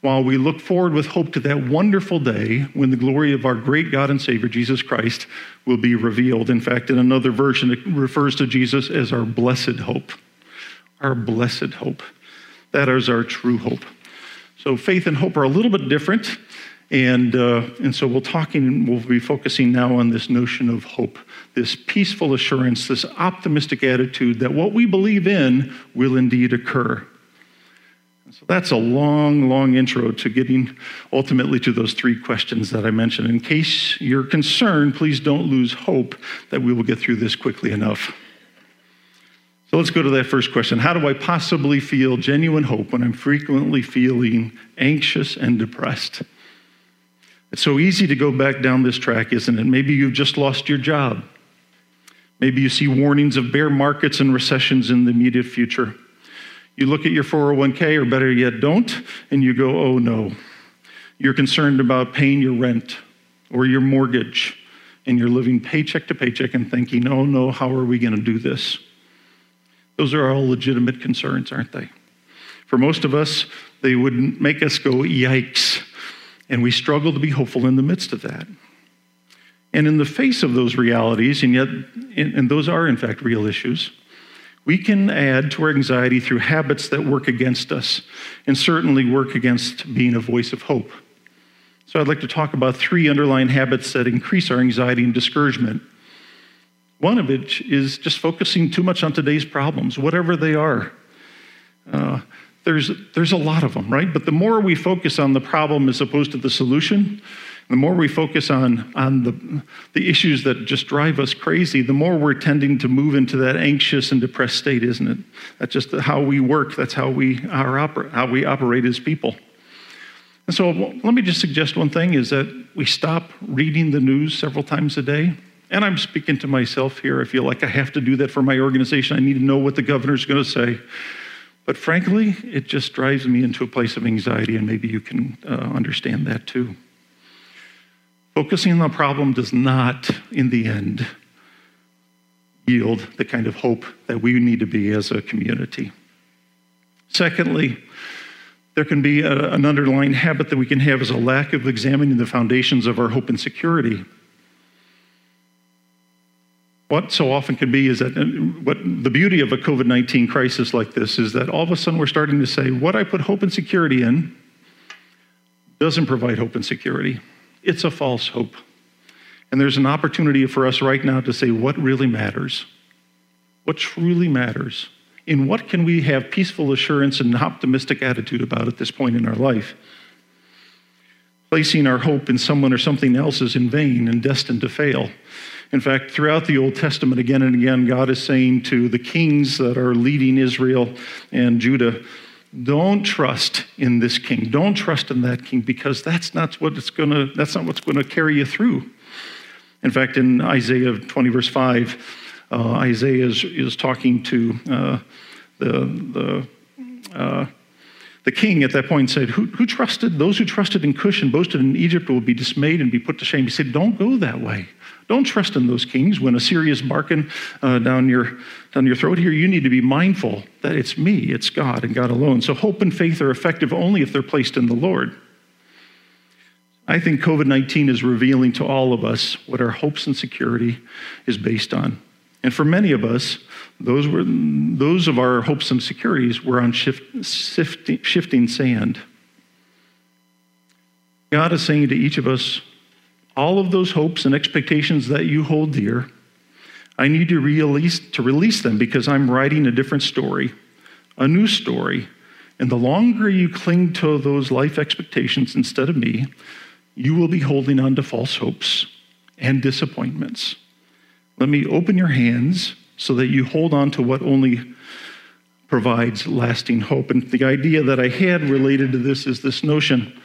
while 0.00 0.24
we 0.24 0.38
look 0.38 0.60
forward 0.60 0.94
with 0.94 1.08
hope 1.08 1.30
to 1.34 1.40
that 1.40 1.68
wonderful 1.68 2.20
day 2.20 2.60
when 2.72 2.88
the 2.88 2.96
glory 2.96 3.34
of 3.34 3.44
our 3.44 3.54
great 3.54 3.92
God 3.92 4.08
and 4.08 4.22
Savior, 4.22 4.48
Jesus 4.48 4.80
Christ, 4.80 5.26
will 5.66 5.76
be 5.76 5.94
revealed. 5.94 6.48
In 6.48 6.62
fact, 6.62 6.88
in 6.88 6.98
another 6.98 7.32
version, 7.32 7.70
it 7.70 7.84
refers 7.86 8.34
to 8.36 8.46
Jesus 8.46 8.88
as 8.88 9.12
our 9.12 9.26
blessed 9.26 9.80
hope. 9.80 10.12
Our 11.00 11.14
blessed 11.14 11.74
hope. 11.74 12.02
That 12.72 12.88
is 12.88 13.08
our 13.08 13.24
true 13.24 13.58
hope. 13.58 13.84
So 14.58 14.76
faith 14.76 15.06
and 15.06 15.16
hope 15.16 15.36
are 15.36 15.42
a 15.42 15.48
little 15.48 15.70
bit 15.70 15.88
different. 15.88 16.38
And, 16.90 17.36
uh, 17.36 17.68
and 17.82 17.94
so 17.94 18.06
we'll 18.06 18.20
talking, 18.20 18.84
we'll 18.84 19.00
be 19.00 19.20
focusing 19.20 19.70
now 19.70 19.96
on 19.96 20.10
this 20.10 20.28
notion 20.28 20.68
of 20.68 20.82
hope, 20.82 21.18
this 21.54 21.76
peaceful 21.76 22.34
assurance, 22.34 22.88
this 22.88 23.04
optimistic 23.16 23.84
attitude 23.84 24.40
that 24.40 24.52
what 24.52 24.72
we 24.72 24.86
believe 24.86 25.28
in 25.28 25.72
will 25.94 26.16
indeed 26.16 26.52
occur. 26.52 27.06
So 28.32 28.44
that's 28.46 28.70
a 28.72 28.76
long, 28.76 29.48
long 29.48 29.74
intro 29.74 30.10
to 30.12 30.28
getting 30.28 30.76
ultimately 31.12 31.60
to 31.60 31.72
those 31.72 31.94
three 31.94 32.20
questions 32.20 32.70
that 32.70 32.84
I 32.84 32.90
mentioned. 32.90 33.28
In 33.28 33.40
case 33.40 34.00
you're 34.00 34.24
concerned, 34.24 34.94
please 34.94 35.20
don't 35.20 35.42
lose 35.42 35.72
hope 35.72 36.16
that 36.50 36.62
we 36.62 36.72
will 36.72 36.84
get 36.84 36.98
through 36.98 37.16
this 37.16 37.36
quickly 37.36 37.70
enough. 37.70 38.12
So 39.70 39.76
let's 39.76 39.90
go 39.90 40.02
to 40.02 40.10
that 40.10 40.26
first 40.26 40.52
question. 40.52 40.80
How 40.80 40.94
do 40.94 41.06
I 41.06 41.12
possibly 41.12 41.78
feel 41.78 42.16
genuine 42.16 42.64
hope 42.64 42.90
when 42.90 43.04
I'm 43.04 43.12
frequently 43.12 43.82
feeling 43.82 44.50
anxious 44.76 45.36
and 45.36 45.60
depressed? 45.60 46.22
It's 47.52 47.62
so 47.62 47.78
easy 47.78 48.08
to 48.08 48.16
go 48.16 48.32
back 48.36 48.62
down 48.62 48.82
this 48.82 48.98
track, 48.98 49.32
isn't 49.32 49.56
it? 49.56 49.64
Maybe 49.64 49.94
you've 49.94 50.12
just 50.12 50.36
lost 50.36 50.68
your 50.68 50.78
job. 50.78 51.22
Maybe 52.40 52.60
you 52.60 52.68
see 52.68 52.88
warnings 52.88 53.36
of 53.36 53.52
bear 53.52 53.70
markets 53.70 54.18
and 54.18 54.34
recessions 54.34 54.90
in 54.90 55.04
the 55.04 55.12
immediate 55.12 55.46
future. 55.46 55.94
You 56.74 56.86
look 56.86 57.06
at 57.06 57.12
your 57.12 57.22
401k, 57.22 57.96
or 57.96 58.04
better 58.04 58.32
yet, 58.32 58.58
don't, 58.58 58.92
and 59.30 59.40
you 59.40 59.54
go, 59.54 59.78
oh 59.78 59.98
no. 59.98 60.32
You're 61.18 61.34
concerned 61.34 61.78
about 61.78 62.12
paying 62.12 62.42
your 62.42 62.58
rent 62.58 62.96
or 63.52 63.66
your 63.66 63.82
mortgage, 63.82 64.58
and 65.06 65.16
you're 65.16 65.28
living 65.28 65.60
paycheck 65.60 66.08
to 66.08 66.14
paycheck 66.16 66.54
and 66.54 66.68
thinking, 66.68 67.06
oh 67.06 67.24
no, 67.24 67.52
how 67.52 67.70
are 67.70 67.84
we 67.84 68.00
going 68.00 68.16
to 68.16 68.22
do 68.22 68.40
this? 68.40 68.78
Those 70.00 70.14
are 70.14 70.30
all 70.30 70.48
legitimate 70.48 71.02
concerns, 71.02 71.52
aren't 71.52 71.72
they? 71.72 71.90
For 72.64 72.78
most 72.78 73.04
of 73.04 73.14
us, 73.14 73.44
they 73.82 73.96
would 73.96 74.14
make 74.40 74.62
us 74.62 74.78
go, 74.78 74.92
yikes. 75.02 75.82
And 76.48 76.62
we 76.62 76.70
struggle 76.70 77.12
to 77.12 77.18
be 77.18 77.28
hopeful 77.28 77.66
in 77.66 77.76
the 77.76 77.82
midst 77.82 78.14
of 78.14 78.22
that. 78.22 78.46
And 79.74 79.86
in 79.86 79.98
the 79.98 80.06
face 80.06 80.42
of 80.42 80.54
those 80.54 80.74
realities, 80.74 81.42
and 81.42 81.52
yet, 81.52 81.68
and 82.16 82.50
those 82.50 82.66
are 82.66 82.88
in 82.88 82.96
fact 82.96 83.20
real 83.20 83.44
issues, 83.44 83.90
we 84.64 84.78
can 84.78 85.10
add 85.10 85.50
to 85.50 85.64
our 85.64 85.68
anxiety 85.68 86.18
through 86.18 86.38
habits 86.38 86.88
that 86.88 87.04
work 87.04 87.28
against 87.28 87.70
us 87.70 88.00
and 88.46 88.56
certainly 88.56 89.04
work 89.04 89.34
against 89.34 89.92
being 89.92 90.14
a 90.14 90.20
voice 90.20 90.54
of 90.54 90.62
hope. 90.62 90.90
So, 91.84 92.00
I'd 92.00 92.08
like 92.08 92.20
to 92.20 92.26
talk 92.26 92.54
about 92.54 92.74
three 92.74 93.06
underlying 93.10 93.50
habits 93.50 93.92
that 93.92 94.06
increase 94.06 94.50
our 94.50 94.60
anxiety 94.60 95.04
and 95.04 95.12
discouragement. 95.12 95.82
One 97.00 97.18
of 97.18 97.28
which 97.28 97.62
is 97.62 97.98
just 97.98 98.18
focusing 98.18 98.70
too 98.70 98.82
much 98.82 99.02
on 99.02 99.12
today's 99.12 99.44
problems, 99.44 99.98
whatever 99.98 100.36
they 100.36 100.54
are. 100.54 100.92
Uh, 101.90 102.20
there's, 102.64 102.90
there's 103.14 103.32
a 103.32 103.38
lot 103.38 103.64
of 103.64 103.74
them, 103.74 103.90
right? 103.90 104.12
But 104.12 104.26
the 104.26 104.32
more 104.32 104.60
we 104.60 104.74
focus 104.74 105.18
on 105.18 105.32
the 105.32 105.40
problem 105.40 105.88
as 105.88 106.00
opposed 106.00 106.30
to 106.32 106.38
the 106.38 106.50
solution, 106.50 107.22
the 107.70 107.76
more 107.76 107.94
we 107.94 108.06
focus 108.06 108.50
on, 108.50 108.92
on 108.94 109.22
the, 109.22 109.62
the 109.94 110.10
issues 110.10 110.44
that 110.44 110.66
just 110.66 110.88
drive 110.88 111.18
us 111.18 111.32
crazy, 111.32 111.80
the 111.80 111.94
more 111.94 112.18
we're 112.18 112.34
tending 112.34 112.78
to 112.78 112.88
move 112.88 113.14
into 113.14 113.38
that 113.38 113.56
anxious 113.56 114.12
and 114.12 114.20
depressed 114.20 114.56
state, 114.56 114.82
isn't 114.82 115.08
it? 115.08 115.18
That's 115.58 115.72
just 115.72 115.92
how 115.92 116.20
we 116.20 116.38
work. 116.40 116.76
That's 116.76 116.92
how 116.92 117.08
we, 117.08 117.38
are 117.46 117.76
oper- 117.76 118.10
how 118.10 118.26
we 118.26 118.44
operate 118.44 118.84
as 118.84 119.00
people. 119.00 119.36
And 120.46 120.54
so 120.54 120.70
let 120.70 121.14
me 121.14 121.22
just 121.22 121.40
suggest 121.40 121.76
one 121.76 121.90
thing 121.90 122.14
is 122.14 122.30
that 122.30 122.66
we 122.74 122.84
stop 122.84 123.30
reading 123.40 123.92
the 123.92 124.00
news 124.00 124.36
several 124.36 124.64
times 124.64 124.98
a 124.98 125.02
day. 125.02 125.34
And 125.70 125.84
I'm 125.84 125.96
speaking 125.96 126.36
to 126.38 126.48
myself 126.48 126.98
here. 126.98 127.20
I 127.20 127.24
feel 127.24 127.44
like 127.44 127.62
I 127.62 127.68
have 127.68 127.92
to 127.92 128.00
do 128.00 128.16
that 128.16 128.30
for 128.30 128.42
my 128.42 128.58
organization. 128.58 129.16
I 129.16 129.20
need 129.20 129.34
to 129.34 129.44
know 129.44 129.58
what 129.58 129.76
the 129.76 129.82
governor's 129.82 130.24
going 130.24 130.42
to 130.42 130.48
say. 130.48 130.80
But 131.64 131.76
frankly, 131.76 132.34
it 132.42 132.66
just 132.66 132.92
drives 132.92 133.28
me 133.28 133.44
into 133.44 133.62
a 133.62 133.66
place 133.68 133.96
of 133.96 134.04
anxiety, 134.04 134.56
and 134.56 134.66
maybe 134.66 134.88
you 134.88 135.00
can 135.00 135.38
uh, 135.48 135.52
understand 135.52 136.26
that 136.26 136.46
too. 136.46 136.74
Focusing 138.34 138.72
on 138.72 138.78
the 138.78 138.88
problem 138.88 139.32
does 139.32 139.52
not, 139.52 140.10
in 140.32 140.50
the 140.50 140.66
end, 140.66 141.06
yield 142.66 143.06
the 143.16 143.24
kind 143.24 143.46
of 143.46 143.54
hope 143.54 143.84
that 144.06 144.20
we 144.22 144.32
need 144.40 144.60
to 144.60 144.66
be 144.66 144.90
as 144.90 145.10
a 145.10 145.22
community. 145.22 145.92
Secondly, 147.08 147.78
there 148.74 148.84
can 148.84 149.02
be 149.02 149.20
a, 149.20 149.52
an 149.52 149.64
underlying 149.64 150.14
habit 150.14 150.48
that 150.50 150.56
we 150.56 150.66
can 150.66 150.80
have 150.80 151.00
as 151.00 151.10
a 151.10 151.16
lack 151.16 151.52
of 151.52 151.66
examining 151.66 152.16
the 152.16 152.26
foundations 152.26 152.86
of 152.86 152.98
our 152.98 153.08
hope 153.08 153.28
and 153.28 153.38
security. 153.38 154.04
What 156.90 157.12
so 157.12 157.30
often 157.30 157.54
can 157.54 157.70
be 157.70 157.86
is 157.86 158.00
that 158.00 158.18
uh, 158.18 158.24
what 158.64 158.76
the 158.82 159.10
beauty 159.10 159.40
of 159.40 159.52
a 159.52 159.56
COVID 159.56 159.86
19 159.86 160.26
crisis 160.26 160.74
like 160.74 160.92
this 160.92 161.20
is 161.20 161.32
that 161.34 161.48
all 161.48 161.62
of 161.62 161.70
a 161.70 161.76
sudden 161.76 162.00
we're 162.00 162.08
starting 162.08 162.40
to 162.40 162.46
say, 162.46 162.72
what 162.72 162.96
I 162.96 163.04
put 163.04 163.20
hope 163.20 163.44
and 163.44 163.52
security 163.52 164.02
in 164.02 164.36
doesn't 165.78 166.06
provide 166.06 166.36
hope 166.36 166.56
and 166.56 166.66
security. 166.66 167.20
It's 167.62 167.84
a 167.84 167.92
false 167.92 168.26
hope. 168.26 168.56
And 169.52 169.60
there's 169.60 169.76
an 169.76 169.86
opportunity 169.86 170.46
for 170.46 170.66
us 170.66 170.82
right 170.82 171.04
now 171.04 171.20
to 171.20 171.32
say 171.32 171.52
what 171.52 171.78
really 171.78 172.08
matters, 172.08 172.66
what 173.62 173.76
truly 173.76 174.26
matters. 174.26 174.88
In 175.28 175.46
what 175.46 175.68
can 175.68 175.84
we 175.84 176.02
have 176.02 176.32
peaceful 176.32 176.72
assurance 176.72 177.20
and 177.20 177.34
an 177.34 177.40
optimistic 177.40 178.02
attitude 178.02 178.42
about 178.42 178.66
at 178.66 178.78
this 178.78 178.90
point 178.90 179.14
in 179.14 179.28
our 179.28 179.36
life? 179.36 179.76
Placing 181.50 181.86
our 181.86 181.98
hope 181.98 182.28
in 182.28 182.36
someone 182.36 182.72
or 182.72 182.78
something 182.78 183.14
else 183.14 183.40
is 183.40 183.54
in 183.54 183.70
vain 183.70 184.08
and 184.08 184.20
destined 184.20 184.62
to 184.62 184.68
fail. 184.68 185.08
In 185.72 185.80
fact, 185.80 186.10
throughout 186.10 186.46
the 186.46 186.58
Old 186.58 186.74
Testament, 186.74 187.20
again 187.20 187.42
and 187.42 187.54
again, 187.54 187.86
God 187.86 188.10
is 188.10 188.22
saying 188.22 188.62
to 188.64 188.88
the 188.88 188.98
kings 188.98 189.58
that 189.58 189.78
are 189.78 189.94
leading 189.94 190.36
Israel 190.36 190.92
and 191.30 191.60
Judah, 191.60 192.02
don't 192.64 193.04
trust 193.04 193.64
in 193.78 194.00
this 194.00 194.18
king. 194.18 194.50
Don't 194.50 194.74
trust 194.74 195.12
in 195.12 195.22
that 195.22 195.44
king 195.44 195.60
because 195.60 196.02
that's 196.02 196.34
not 196.34 196.60
what 196.60 196.76
it's 196.76 196.90
to 196.90 197.32
that's 197.36 197.54
not 197.54 197.64
what's 197.64 197.80
going 197.80 197.96
to 197.96 198.04
carry 198.04 198.36
you 198.36 198.44
through. 198.44 198.90
In 199.84 199.92
fact, 199.92 200.16
in 200.16 200.40
Isaiah 200.40 200.98
20 200.98 201.28
verse 201.28 201.48
5, 201.48 201.96
uh, 202.50 202.72
Isaiah 202.72 203.26
is, 203.26 203.44
is 203.44 203.76
talking 203.76 204.24
to 204.24 204.58
uh, 204.68 204.98
the 205.58 206.46
the 207.12 207.16
uh, 207.16 207.46
the 208.24 208.32
king 208.32 208.62
at 208.62 208.72
that 208.72 208.86
point 208.86 209.10
said, 209.10 209.30
who, 209.30 209.46
who 209.46 209.64
trusted? 209.64 210.18
Those 210.18 210.36
who 210.36 210.44
trusted 210.44 210.84
in 210.84 210.92
Cush 210.92 211.22
and 211.22 211.32
boasted 211.32 211.60
in 211.60 211.74
Egypt 211.74 212.08
will 212.10 212.20
be 212.20 212.34
dismayed 212.34 212.80
and 212.80 212.90
be 212.90 212.98
put 212.98 213.18
to 213.20 213.24
shame. 213.24 213.44
He 213.44 213.50
said, 213.50 213.72
Don't 213.72 213.98
go 213.98 214.16
that 214.18 214.40
way. 214.40 214.68
Don't 215.10 215.24
trust 215.24 215.56
in 215.56 215.66
those 215.66 215.84
kings. 215.84 216.20
When 216.20 216.36
Assyria 216.36 216.70
is 216.70 216.82
barking 216.82 217.28
uh, 217.62 217.80
down, 217.80 218.08
your, 218.08 218.38
down 218.72 218.86
your 218.86 218.94
throat 218.94 219.18
here, 219.18 219.32
you 219.32 219.48
need 219.48 219.64
to 219.64 219.68
be 219.68 219.80
mindful 219.80 220.44
that 220.62 220.76
it's 220.76 220.96
me, 220.96 221.32
it's 221.32 221.50
God, 221.50 221.82
and 221.82 221.92
God 221.92 222.12
alone. 222.12 222.40
So 222.42 222.54
hope 222.54 222.80
and 222.80 222.94
faith 222.94 223.20
are 223.20 223.32
effective 223.32 223.72
only 223.72 224.02
if 224.02 224.12
they're 224.12 224.22
placed 224.22 224.56
in 224.56 224.66
the 224.66 224.74
Lord. 224.74 225.16
I 226.86 227.00
think 227.00 227.22
COVID 227.22 227.46
19 227.46 227.88
is 227.88 228.04
revealing 228.04 228.52
to 228.52 228.64
all 228.64 228.92
of 228.92 229.04
us 229.04 229.36
what 229.48 229.60
our 229.60 229.70
hopes 229.70 230.06
and 230.06 230.16
security 230.16 230.78
is 231.26 231.36
based 231.36 231.74
on. 231.74 232.00
And 232.44 232.54
for 232.54 232.64
many 232.64 232.92
of 232.92 233.04
us, 233.04 233.38
those, 233.80 234.06
were, 234.06 234.22
those 234.24 235.08
of 235.08 235.18
our 235.18 235.42
hopes 235.42 235.72
and 235.72 235.82
securities 235.82 236.44
were 236.44 236.60
on 236.60 236.70
shift, 236.70 237.24
shifting, 237.24 238.00
shifting 238.02 238.46
sand. 238.46 239.00
God 241.30 241.52
is 241.52 241.66
saying 241.66 241.88
to 241.88 241.96
each 241.96 242.16
of 242.16 242.28
us, 242.28 242.60
all 243.40 243.58
of 243.58 243.70
those 243.70 243.92
hopes 243.92 244.26
and 244.26 244.34
expectations 244.34 245.08
that 245.08 245.24
you 245.24 245.42
hold 245.42 245.72
dear, 245.72 246.10
I 246.98 247.08
need 247.08 247.30
to 247.30 247.40
release, 247.40 247.98
to 248.10 248.22
release 248.22 248.62
them 248.62 248.76
because 248.76 249.08
I'm 249.08 249.30
writing 249.30 249.66
a 249.66 249.70
different 249.70 250.02
story, 250.02 250.52
a 251.16 251.26
new 251.26 251.46
story. 251.46 252.06
And 252.58 252.70
the 252.70 252.76
longer 252.76 253.30
you 253.30 253.48
cling 253.48 253.94
to 253.94 254.18
those 254.18 254.50
life 254.50 254.78
expectations 254.78 255.56
instead 255.56 255.88
of 255.88 255.96
me, 255.96 256.26
you 256.94 257.14
will 257.14 257.28
be 257.28 257.38
holding 257.38 257.80
on 257.80 257.96
to 257.96 258.02
false 258.02 258.36
hopes 258.36 258.86
and 259.38 259.62
disappointments. 259.62 260.56
Let 261.38 261.48
me 261.48 261.64
open 261.64 261.96
your 261.96 262.08
hands 262.08 262.74
so 262.98 263.14
that 263.14 263.28
you 263.28 263.46
hold 263.46 263.72
on 263.72 263.90
to 263.92 264.02
what 264.02 264.20
only 264.20 264.74
provides 265.68 266.26
lasting 266.26 266.82
hope. 266.82 267.10
And 267.10 267.22
the 267.30 267.44
idea 267.44 267.82
that 267.84 267.98
I 267.98 268.08
had 268.08 268.42
related 268.42 268.92
to 268.92 268.98
this 268.98 269.26
is 269.26 269.40
this 269.40 269.64
notion 269.64 270.20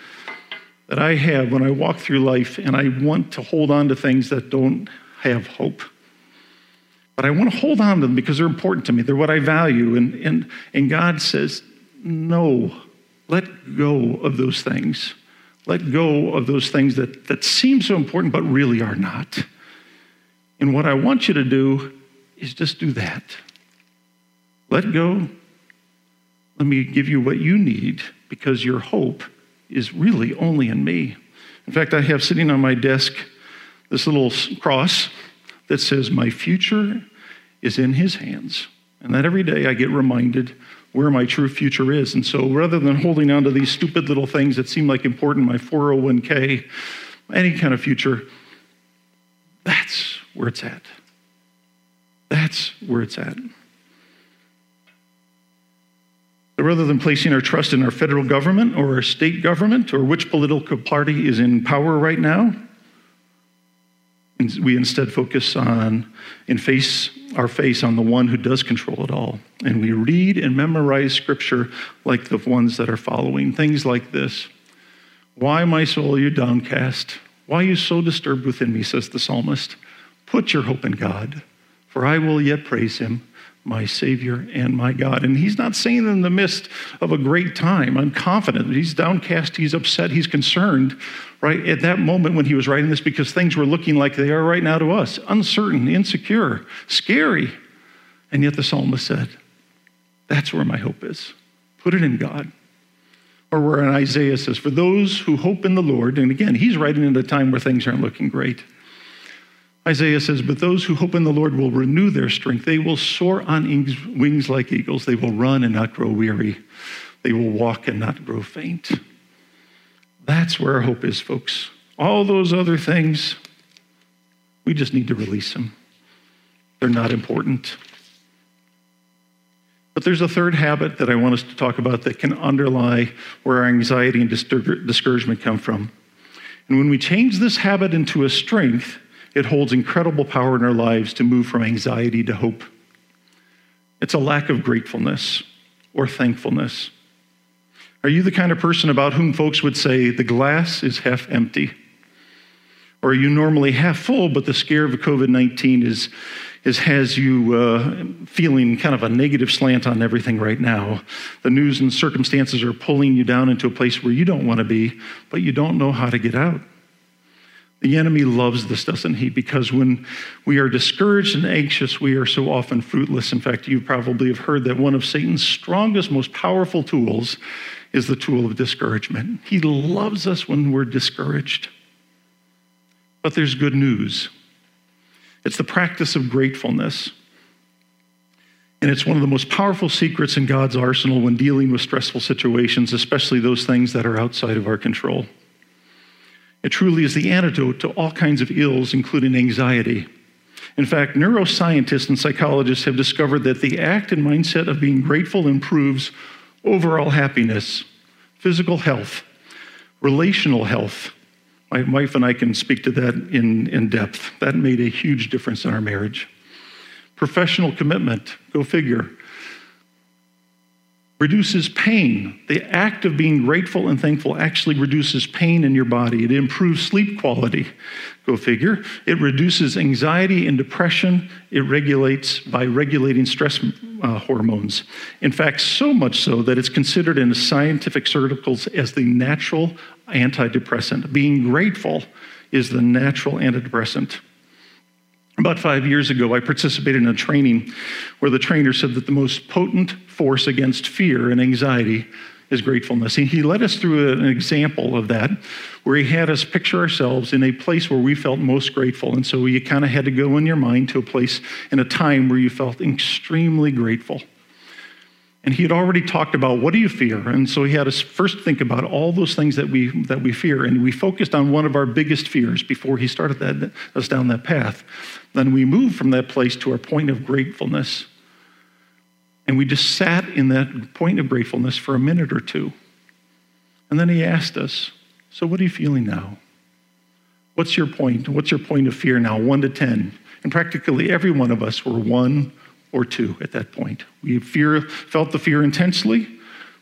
that 0.88 1.00
I 1.00 1.16
have 1.16 1.52
when 1.52 1.64
I 1.64 1.72
walk 1.72 1.98
through 1.98 2.20
life 2.20 2.58
and 2.58 2.76
I 2.76 2.90
want 3.04 3.34
to 3.34 3.42
hold 3.42 3.72
on 3.72 3.88
to 3.88 3.96
things 3.96 4.30
that 4.30 4.50
don't 4.50 4.90
have 5.22 5.48
hope. 5.48 5.82
But 7.16 7.26
I 7.26 7.32
want 7.32 7.52
to 7.52 7.58
hold 7.58 7.82
on 7.82 8.02
to 8.02 8.08
them 8.08 8.16
because 8.16 8.38
they're 8.38 8.46
important 8.46 8.86
to 8.88 8.94
me. 8.94 9.02
They're 9.02 9.16
what 9.16 9.30
I 9.30 9.40
value. 9.40 9.96
And, 9.96 10.14
and, 10.16 10.52
and 10.74 10.90
God 10.90 11.22
says, 11.22 11.64
no, 12.04 12.76
let 13.28 13.78
go 13.78 14.16
of 14.18 14.38
those 14.38 14.62
things. 14.62 15.16
Let 15.66 15.92
go 15.92 16.36
of 16.36 16.46
those 16.46 16.70
things 16.70 16.96
that, 16.96 17.28
that 17.28 17.44
seem 17.44 17.82
so 17.82 17.96
important 17.96 18.32
but 18.34 18.44
really 18.44 18.82
are 18.82 18.96
not. 18.96 19.44
And 20.60 20.74
what 20.74 20.86
I 20.86 20.94
want 20.94 21.28
you 21.28 21.34
to 21.34 21.44
do 21.44 22.00
is 22.38 22.54
just 22.54 22.80
do 22.80 22.92
that. 22.92 23.24
Let 24.70 24.92
go 24.92 25.28
let 26.58 26.68
me 26.68 26.84
give 26.84 27.08
you 27.10 27.22
what 27.22 27.38
you 27.38 27.58
need 27.58 28.02
because 28.30 28.64
your 28.64 28.80
hope 28.80 29.24
is 29.70 29.94
really 29.94 30.34
only 30.36 30.70
in 30.70 30.84
me. 30.84 31.16
In 31.68 31.74
fact, 31.74 31.94
I 31.94 32.02
have 32.02 32.24
sitting 32.24 32.50
on 32.52 32.60
my 32.60 32.76
desk 32.76 33.14
this 33.90 34.08
little 34.08 34.32
cross 34.60 35.10
that 35.68 35.80
says, 35.80 36.12
My 36.12 36.30
future 36.30 37.02
is 37.62 37.80
in 37.80 37.94
his 37.94 38.16
hands. 38.16 38.68
And 39.02 39.14
that 39.14 39.26
every 39.26 39.44
day 39.44 39.68
I 39.68 39.74
get 39.74 39.90
reminded 39.90 40.56
where 40.92 41.12
my 41.12 41.26
true 41.26 41.50
future 41.50 41.92
is. 41.92 42.16
And 42.16 42.26
so 42.26 42.48
rather 42.50 42.80
than 42.80 42.96
holding 42.96 43.30
on 43.30 43.44
to 43.44 43.52
these 43.52 43.70
stupid 43.70 44.08
little 44.08 44.26
things 44.26 44.56
that 44.56 44.70
seem 44.70 44.88
like 44.88 45.04
important, 45.04 45.46
my 45.46 45.58
401k, 45.58 46.66
any 47.34 47.58
kind 47.58 47.74
of 47.74 47.82
future, 47.82 48.24
that's 49.64 50.20
where 50.34 50.48
it's 50.48 50.64
at. 50.64 50.84
That's 52.30 52.70
where 52.82 53.02
it's 53.02 53.18
at. 53.18 53.38
Rather 56.58 56.86
than 56.86 57.00
placing 57.00 57.34
our 57.34 57.42
trust 57.42 57.74
in 57.74 57.84
our 57.84 57.92
federal 57.92 58.24
government 58.24 58.78
or 58.78 58.96
our 58.96 59.02
state 59.02 59.44
government 59.44 59.94
or 59.94 60.04
which 60.04 60.30
political 60.30 60.78
party 60.78 61.28
is 61.28 61.40
in 61.40 61.64
power 61.64 61.98
right 61.98 62.20
now, 62.20 62.54
we 64.62 64.78
instead 64.78 65.12
focus 65.12 65.56
on 65.56 66.12
and 66.48 66.62
face 66.62 67.10
our 67.36 67.48
face 67.48 67.84
on 67.84 67.96
the 67.96 68.02
one 68.02 68.28
who 68.28 68.38
does 68.38 68.64
control 68.64 69.04
it 69.04 69.12
all. 69.12 69.40
And 69.66 69.82
we 69.82 69.92
read 69.92 70.38
and 70.38 70.56
memorize 70.56 71.14
scripture 71.14 71.70
like 72.06 72.30
the 72.30 72.38
ones 72.38 72.78
that 72.78 72.90
are 72.90 72.98
following. 72.98 73.52
Things 73.52 73.86
like 73.86 74.12
this 74.12 74.48
Why, 75.36 75.66
my 75.66 75.84
soul, 75.84 76.16
are 76.16 76.20
you 76.20 76.30
downcast? 76.30 77.20
Why 77.48 77.58
are 77.58 77.64
you 77.64 77.76
so 77.76 78.02
disturbed 78.02 78.46
within 78.46 78.74
me, 78.74 78.84
says 78.84 79.10
the 79.10 79.20
psalmist? 79.20 79.76
Put 80.26 80.54
your 80.54 80.64
hope 80.64 80.84
in 80.84 80.94
God, 80.94 81.44
for 81.88 82.06
I 82.06 82.18
will 82.18 82.42
yet 82.42 82.66
praise 82.66 82.98
him 82.98 83.28
my 83.66 83.84
Savior 83.84 84.48
and 84.54 84.78
my 84.78 84.94
God. 84.94 85.26
And 85.26 85.36
he's 85.36 85.58
not 85.58 85.76
saying 85.76 86.08
in 86.08 86.22
the 86.22 86.30
midst 86.30 86.70
of 87.02 87.12
a 87.12 87.18
great 87.18 87.56
time. 87.56 87.98
I'm 87.98 88.12
confident. 88.12 88.72
He's 88.72 88.94
downcast, 88.94 89.58
he's 89.58 89.74
upset, 89.74 90.12
he's 90.12 90.28
concerned, 90.28 90.96
right? 91.42 91.68
At 91.68 91.82
that 91.82 91.98
moment 91.98 92.36
when 92.36 92.46
he 92.46 92.54
was 92.54 92.68
writing 92.68 92.92
this, 92.92 93.02
because 93.02 93.32
things 93.32 93.58
were 93.58 93.66
looking 93.66 93.96
like 93.96 94.16
they 94.16 94.30
are 94.30 94.44
right 94.44 94.64
now 94.64 94.78
to 94.78 94.92
us 94.92 95.20
uncertain, 95.28 95.88
insecure, 95.88 96.64
scary. 96.88 97.52
And 98.32 98.44
yet 98.44 98.56
the 98.56 98.64
psalmist 98.64 99.06
said, 99.06 99.30
That's 100.28 100.54
where 100.54 100.66
my 100.66 100.78
hope 100.78 101.04
is. 101.04 101.34
Put 101.80 101.96
it 101.96 102.04
in 102.04 102.18
God. 102.18 102.52
Or 103.52 103.62
where 103.62 103.84
in 103.84 103.90
Isaiah 103.90 104.38
says, 104.38 104.60
For 104.60 104.70
those 104.70 105.20
who 105.20 105.38
hope 105.38 105.66
in 105.66 105.74
the 105.74 105.82
Lord, 105.82 106.20
and 106.20 106.30
again, 106.30 106.54
he's 106.54 106.78
writing 106.78 107.08
at 107.08 107.18
a 107.18 107.24
time 107.24 107.50
where 107.50 107.60
things 107.60 107.88
aren't 107.88 108.02
looking 108.02 108.30
great. 108.30 108.64
Isaiah 109.88 110.20
says, 110.20 110.42
But 110.42 110.60
those 110.60 110.84
who 110.84 110.96
hope 110.96 111.14
in 111.14 111.24
the 111.24 111.34
Lord 111.34 111.56
will 111.56 111.72
renew 111.72 112.10
their 112.10 112.30
strength. 112.30 112.66
They 112.66 112.80
will 112.80 112.98
soar 112.98 113.44
on 113.44 113.86
wings 114.18 114.50
like 114.50 114.72
eagles. 114.72 115.06
They 115.06 115.16
will 115.16 115.32
run 115.32 115.64
and 115.64 115.74
not 115.74 115.94
grow 115.94 116.10
weary. 116.10 116.58
They 117.24 117.34
will 117.34 117.52
walk 117.52 117.88
and 117.88 118.00
not 118.00 118.26
grow 118.26 118.42
faint. 118.42 118.92
That's 120.26 120.60
where 120.60 120.74
our 120.74 120.82
hope 120.82 121.04
is, 121.04 121.22
folks. 121.22 121.70
All 122.00 122.26
those 122.26 122.52
other 122.52 122.78
things, 122.78 123.36
we 124.66 124.74
just 124.74 124.94
need 124.94 125.08
to 125.08 125.16
release 125.16 125.54
them. 125.54 125.76
They're 126.80 126.90
not 126.90 127.12
important. 127.12 127.78
But 129.94 130.04
there's 130.04 130.22
a 130.22 130.28
third 130.28 130.56
habit 130.56 130.98
that 130.98 131.10
I 131.10 131.16
want 131.16 131.36
us 131.36 131.44
to 131.44 131.56
talk 131.56 131.78
about 131.78 132.02
that 132.02 132.20
can 132.20 132.34
underlie 132.38 133.12
where 133.44 133.60
our 133.60 133.66
anxiety 133.66 134.20
and 134.20 134.30
discouragement 134.30 135.42
come 135.42 135.58
from. 135.58 135.92
And 136.68 136.78
when 136.78 136.90
we 136.90 136.98
change 136.98 137.40
this 137.40 137.58
habit 137.58 137.94
into 137.94 138.24
a 138.24 138.30
strength, 138.30 138.98
it 139.36 139.46
holds 139.46 139.74
incredible 139.74 140.26
power 140.26 140.56
in 140.56 140.64
our 140.64 140.74
lives 140.74 141.14
to 141.16 141.24
move 141.24 141.46
from 141.46 141.62
anxiety 141.62 142.24
to 142.24 142.34
hope. 142.34 142.64
It's 144.02 144.14
a 144.14 144.20
lack 144.20 144.50
of 144.50 144.64
gratefulness 144.64 145.44
or 145.94 146.08
thankfulness. 146.08 146.90
Are 148.04 148.10
you 148.10 148.24
the 148.24 148.32
kind 148.32 148.52
of 148.52 148.60
person 148.60 148.90
about 148.90 149.14
whom 149.14 149.34
folks 149.34 149.62
would 149.62 149.76
say 149.76 150.10
the 150.10 150.24
glass 150.24 150.84
is 150.84 151.00
half 151.00 151.30
empty? 151.30 151.72
Or 153.02 153.10
are 153.10 153.14
you 153.14 153.30
normally 153.30 153.72
half 153.72 154.00
full, 154.00 154.30
but 154.30 154.46
the 154.46 154.54
scare 154.54 154.86
of 154.86 154.92
COVID 154.92 155.28
19 155.28 155.84
is, 155.84 156.10
is, 156.64 156.80
has 156.80 157.18
you 157.18 157.56
uh, 157.56 158.26
feeling 158.26 158.78
kind 158.78 158.96
of 158.96 159.04
a 159.04 159.10
negative 159.10 159.52
slant 159.52 159.86
on 159.86 160.02
everything 160.02 160.40
right 160.40 160.60
now? 160.60 161.02
The 161.44 161.50
news 161.50 161.82
and 161.82 161.94
circumstances 161.94 162.64
are 162.64 162.74
pulling 162.74 163.14
you 163.14 163.24
down 163.24 163.50
into 163.50 163.68
a 163.68 163.72
place 163.72 164.02
where 164.02 164.14
you 164.14 164.24
don't 164.24 164.48
want 164.48 164.60
to 164.60 164.64
be, 164.64 165.00
but 165.30 165.42
you 165.42 165.52
don't 165.52 165.78
know 165.78 165.92
how 165.92 166.10
to 166.10 166.18
get 166.18 166.36
out. 166.36 166.62
The 167.82 167.98
enemy 167.98 168.24
loves 168.24 168.68
this, 168.68 168.86
doesn't 168.86 169.16
he? 169.16 169.30
Because 169.30 169.72
when 169.72 170.08
we 170.46 170.58
are 170.58 170.70
discouraged 170.70 171.36
and 171.36 171.46
anxious, 171.46 172.02
we 172.02 172.16
are 172.16 172.26
so 172.26 172.52
often 172.52 172.82
fruitless. 172.82 173.32
In 173.32 173.42
fact, 173.42 173.68
you 173.68 173.82
probably 173.82 174.28
have 174.30 174.40
heard 174.40 174.64
that 174.64 174.78
one 174.78 174.96
of 174.96 175.06
Satan's 175.06 175.44
strongest, 175.44 176.10
most 176.10 176.34
powerful 176.34 176.84
tools 176.84 177.38
is 177.94 178.08
the 178.08 178.16
tool 178.16 178.46
of 178.46 178.56
discouragement. 178.56 179.42
He 179.46 179.60
loves 179.60 180.26
us 180.26 180.48
when 180.48 180.72
we're 180.72 180.86
discouraged. 180.86 181.70
But 183.22 183.36
there's 183.36 183.56
good 183.56 183.76
news 183.76 184.30
it's 185.46 185.58
the 185.58 185.64
practice 185.64 186.16
of 186.16 186.30
gratefulness. 186.30 187.12
And 188.82 188.92
it's 188.92 189.06
one 189.06 189.16
of 189.16 189.22
the 189.22 189.28
most 189.28 189.50
powerful 189.50 189.90
secrets 189.90 190.38
in 190.38 190.46
God's 190.46 190.76
arsenal 190.76 191.22
when 191.22 191.38
dealing 191.38 191.72
with 191.72 191.82
stressful 191.82 192.22
situations, 192.22 192.94
especially 192.94 193.40
those 193.40 193.66
things 193.66 193.94
that 193.94 194.06
are 194.06 194.20
outside 194.20 194.58
of 194.58 194.68
our 194.68 194.78
control. 194.78 195.26
It 196.66 196.72
truly 196.72 197.04
is 197.04 197.14
the 197.14 197.32
antidote 197.32 197.80
to 197.82 197.90
all 197.90 198.12
kinds 198.12 198.42
of 198.42 198.50
ills, 198.50 198.96
including 198.96 199.36
anxiety. 199.36 200.08
In 200.78 200.88
fact, 200.88 201.16
neuroscientists 201.16 202.10
and 202.10 202.18
psychologists 202.18 202.86
have 202.86 202.98
discovered 202.98 203.44
that 203.44 203.62
the 203.62 203.78
act 203.78 204.12
and 204.12 204.26
mindset 204.26 204.68
of 204.68 204.80
being 204.80 205.02
grateful 205.02 205.48
improves 205.48 206.12
overall 206.64 207.12
happiness, 207.12 207.84
physical 208.40 208.78
health, 208.78 209.22
relational 210.02 210.64
health. 210.64 211.12
My 211.70 211.84
wife 211.84 212.16
and 212.16 212.26
I 212.26 212.34
can 212.34 212.56
speak 212.56 212.82
to 212.86 212.92
that 212.94 213.14
in, 213.14 213.68
in 213.68 213.88
depth. 213.88 214.32
That 214.40 214.56
made 214.56 214.80
a 214.80 214.90
huge 214.90 215.30
difference 215.30 215.66
in 215.66 215.72
our 215.72 215.82
marriage. 215.82 216.28
Professional 217.16 217.76
commitment, 217.76 218.38
go 218.52 218.64
figure 218.64 219.12
reduces 221.26 221.68
pain. 221.70 222.40
The 222.50 222.62
act 222.70 223.04
of 223.04 223.18
being 223.18 223.46
grateful 223.46 223.88
and 223.88 224.00
thankful 224.00 224.38
actually 224.38 224.78
reduces 224.78 225.26
pain 225.26 225.64
in 225.64 225.74
your 225.74 225.86
body. 225.86 226.24
It 226.24 226.32
improves 226.32 226.86
sleep 226.86 227.20
quality. 227.20 227.66
Go 228.28 228.38
figure. 228.38 228.84
It 229.08 229.20
reduces 229.20 229.76
anxiety 229.76 230.48
and 230.48 230.56
depression. 230.56 231.28
It 231.50 231.62
regulates 231.62 232.42
by 232.42 232.66
regulating 232.66 233.26
stress 233.26 233.60
uh, 234.04 234.20
hormones. 234.20 234.84
In 235.22 235.32
fact, 235.32 235.62
so 235.62 235.96
much 235.96 236.22
so 236.22 236.44
that 236.44 236.60
it's 236.60 236.70
considered 236.70 237.18
in 237.18 237.34
scientific 237.34 238.06
circles 238.06 238.68
as 238.68 238.92
the 238.92 239.04
natural 239.04 239.72
antidepressant. 240.10 241.12
Being 241.12 241.50
grateful 241.50 242.04
is 242.52 242.70
the 242.70 242.84
natural 242.84 243.38
antidepressant. 243.38 244.20
About 245.40 245.58
five 245.58 245.88
years 245.88 246.12
ago, 246.12 246.36
I 246.36 246.40
participated 246.40 247.02
in 247.02 247.08
a 247.08 247.14
training 247.14 247.74
where 248.20 248.30
the 248.32 248.40
trainer 248.40 248.74
said 248.74 248.94
that 248.94 249.08
the 249.08 249.12
most 249.12 249.50
potent 249.50 249.96
force 250.16 250.48
against 250.48 250.88
fear 250.88 251.30
and 251.30 251.42
anxiety 251.42 252.08
is 252.50 252.62
gratefulness. 252.62 253.18
And 253.18 253.28
he 253.28 253.42
led 253.42 253.62
us 253.62 253.76
through 253.76 254.14
an 254.14 254.26
example 254.26 254.96
of 254.96 255.08
that 255.10 255.32
where 255.84 255.98
he 255.98 256.06
had 256.06 256.30
us 256.30 256.44
picture 256.44 256.80
ourselves 256.80 257.34
in 257.34 257.44
a 257.44 257.52
place 257.52 257.90
where 257.90 258.00
we 258.00 258.16
felt 258.16 258.40
most 258.40 258.74
grateful. 258.74 259.14
And 259.14 259.26
so 259.26 259.46
you 259.46 259.62
kind 259.62 259.84
of 259.84 259.92
had 259.92 260.06
to 260.06 260.12
go 260.12 260.38
in 260.38 260.46
your 260.46 260.56
mind 260.56 260.90
to 260.90 261.00
a 261.00 261.02
place 261.02 261.42
in 261.72 261.80
a 261.80 261.86
time 261.86 262.30
where 262.30 262.40
you 262.40 262.50
felt 262.50 262.82
extremely 262.82 263.72
grateful. 263.72 264.22
And 265.44 265.54
he 265.54 265.62
had 265.62 265.72
already 265.72 266.02
talked 266.02 266.34
about 266.34 266.60
what 266.60 266.74
do 266.74 266.80
you 266.80 266.90
fear? 266.90 267.30
And 267.30 267.48
so 267.48 267.64
he 267.66 267.74
had 267.74 267.88
us 267.88 268.02
first 268.02 268.40
think 268.40 268.62
about 268.62 268.84
all 268.84 269.12
those 269.12 269.36
things 269.36 269.56
that 269.58 269.70
we 269.70 269.90
that 270.04 270.24
we 270.24 270.34
fear. 270.34 270.66
And 270.66 270.82
we 270.82 270.92
focused 270.92 271.36
on 271.36 271.52
one 271.52 271.68
of 271.68 271.76
our 271.76 271.86
biggest 271.86 272.28
fears 272.28 272.64
before 272.64 272.98
he 272.98 273.08
started 273.08 273.38
that, 273.40 273.72
us 273.94 274.08
down 274.08 274.28
that 274.30 274.44
path. 274.44 274.84
Then 275.34 275.54
we 275.54 275.64
moved 275.64 275.96
from 275.96 276.10
that 276.12 276.30
place 276.30 276.56
to 276.58 276.72
our 276.72 276.80
point 276.80 277.12
of 277.12 277.26
gratefulness. 277.26 278.06
And 279.48 279.58
we 279.58 279.66
just 279.66 279.96
sat 279.96 280.28
in 280.30 280.50
that 280.50 280.94
point 280.94 281.20
of 281.20 281.30
gratefulness 281.30 281.78
for 281.78 281.96
a 281.96 282.00
minute 282.00 282.34
or 282.34 282.40
two. 282.40 282.74
And 283.90 284.00
then 284.00 284.10
he 284.10 284.24
asked 284.24 284.58
us, 284.58 284.92
So 285.30 285.46
what 285.46 285.60
are 285.60 285.64
you 285.64 285.70
feeling 285.70 286.06
now? 286.06 286.38
What's 287.54 287.78
your 287.78 287.88
point? 287.88 288.28
What's 288.28 288.52
your 288.52 288.60
point 288.60 288.88
of 288.88 288.96
fear 288.96 289.20
now? 289.20 289.40
One 289.40 289.62
to 289.62 289.70
10. 289.70 290.18
And 290.44 290.52
practically 290.52 291.12
every 291.12 291.32
one 291.32 291.52
of 291.52 291.64
us 291.64 291.86
were 291.86 291.98
one 291.98 292.52
or 292.92 293.06
two 293.06 293.36
at 293.42 293.52
that 293.52 293.72
point. 293.72 294.04
We 294.22 294.40
fear, 294.40 294.82
felt 294.82 295.32
the 295.32 295.40
fear 295.40 295.64
intensely 295.64 296.28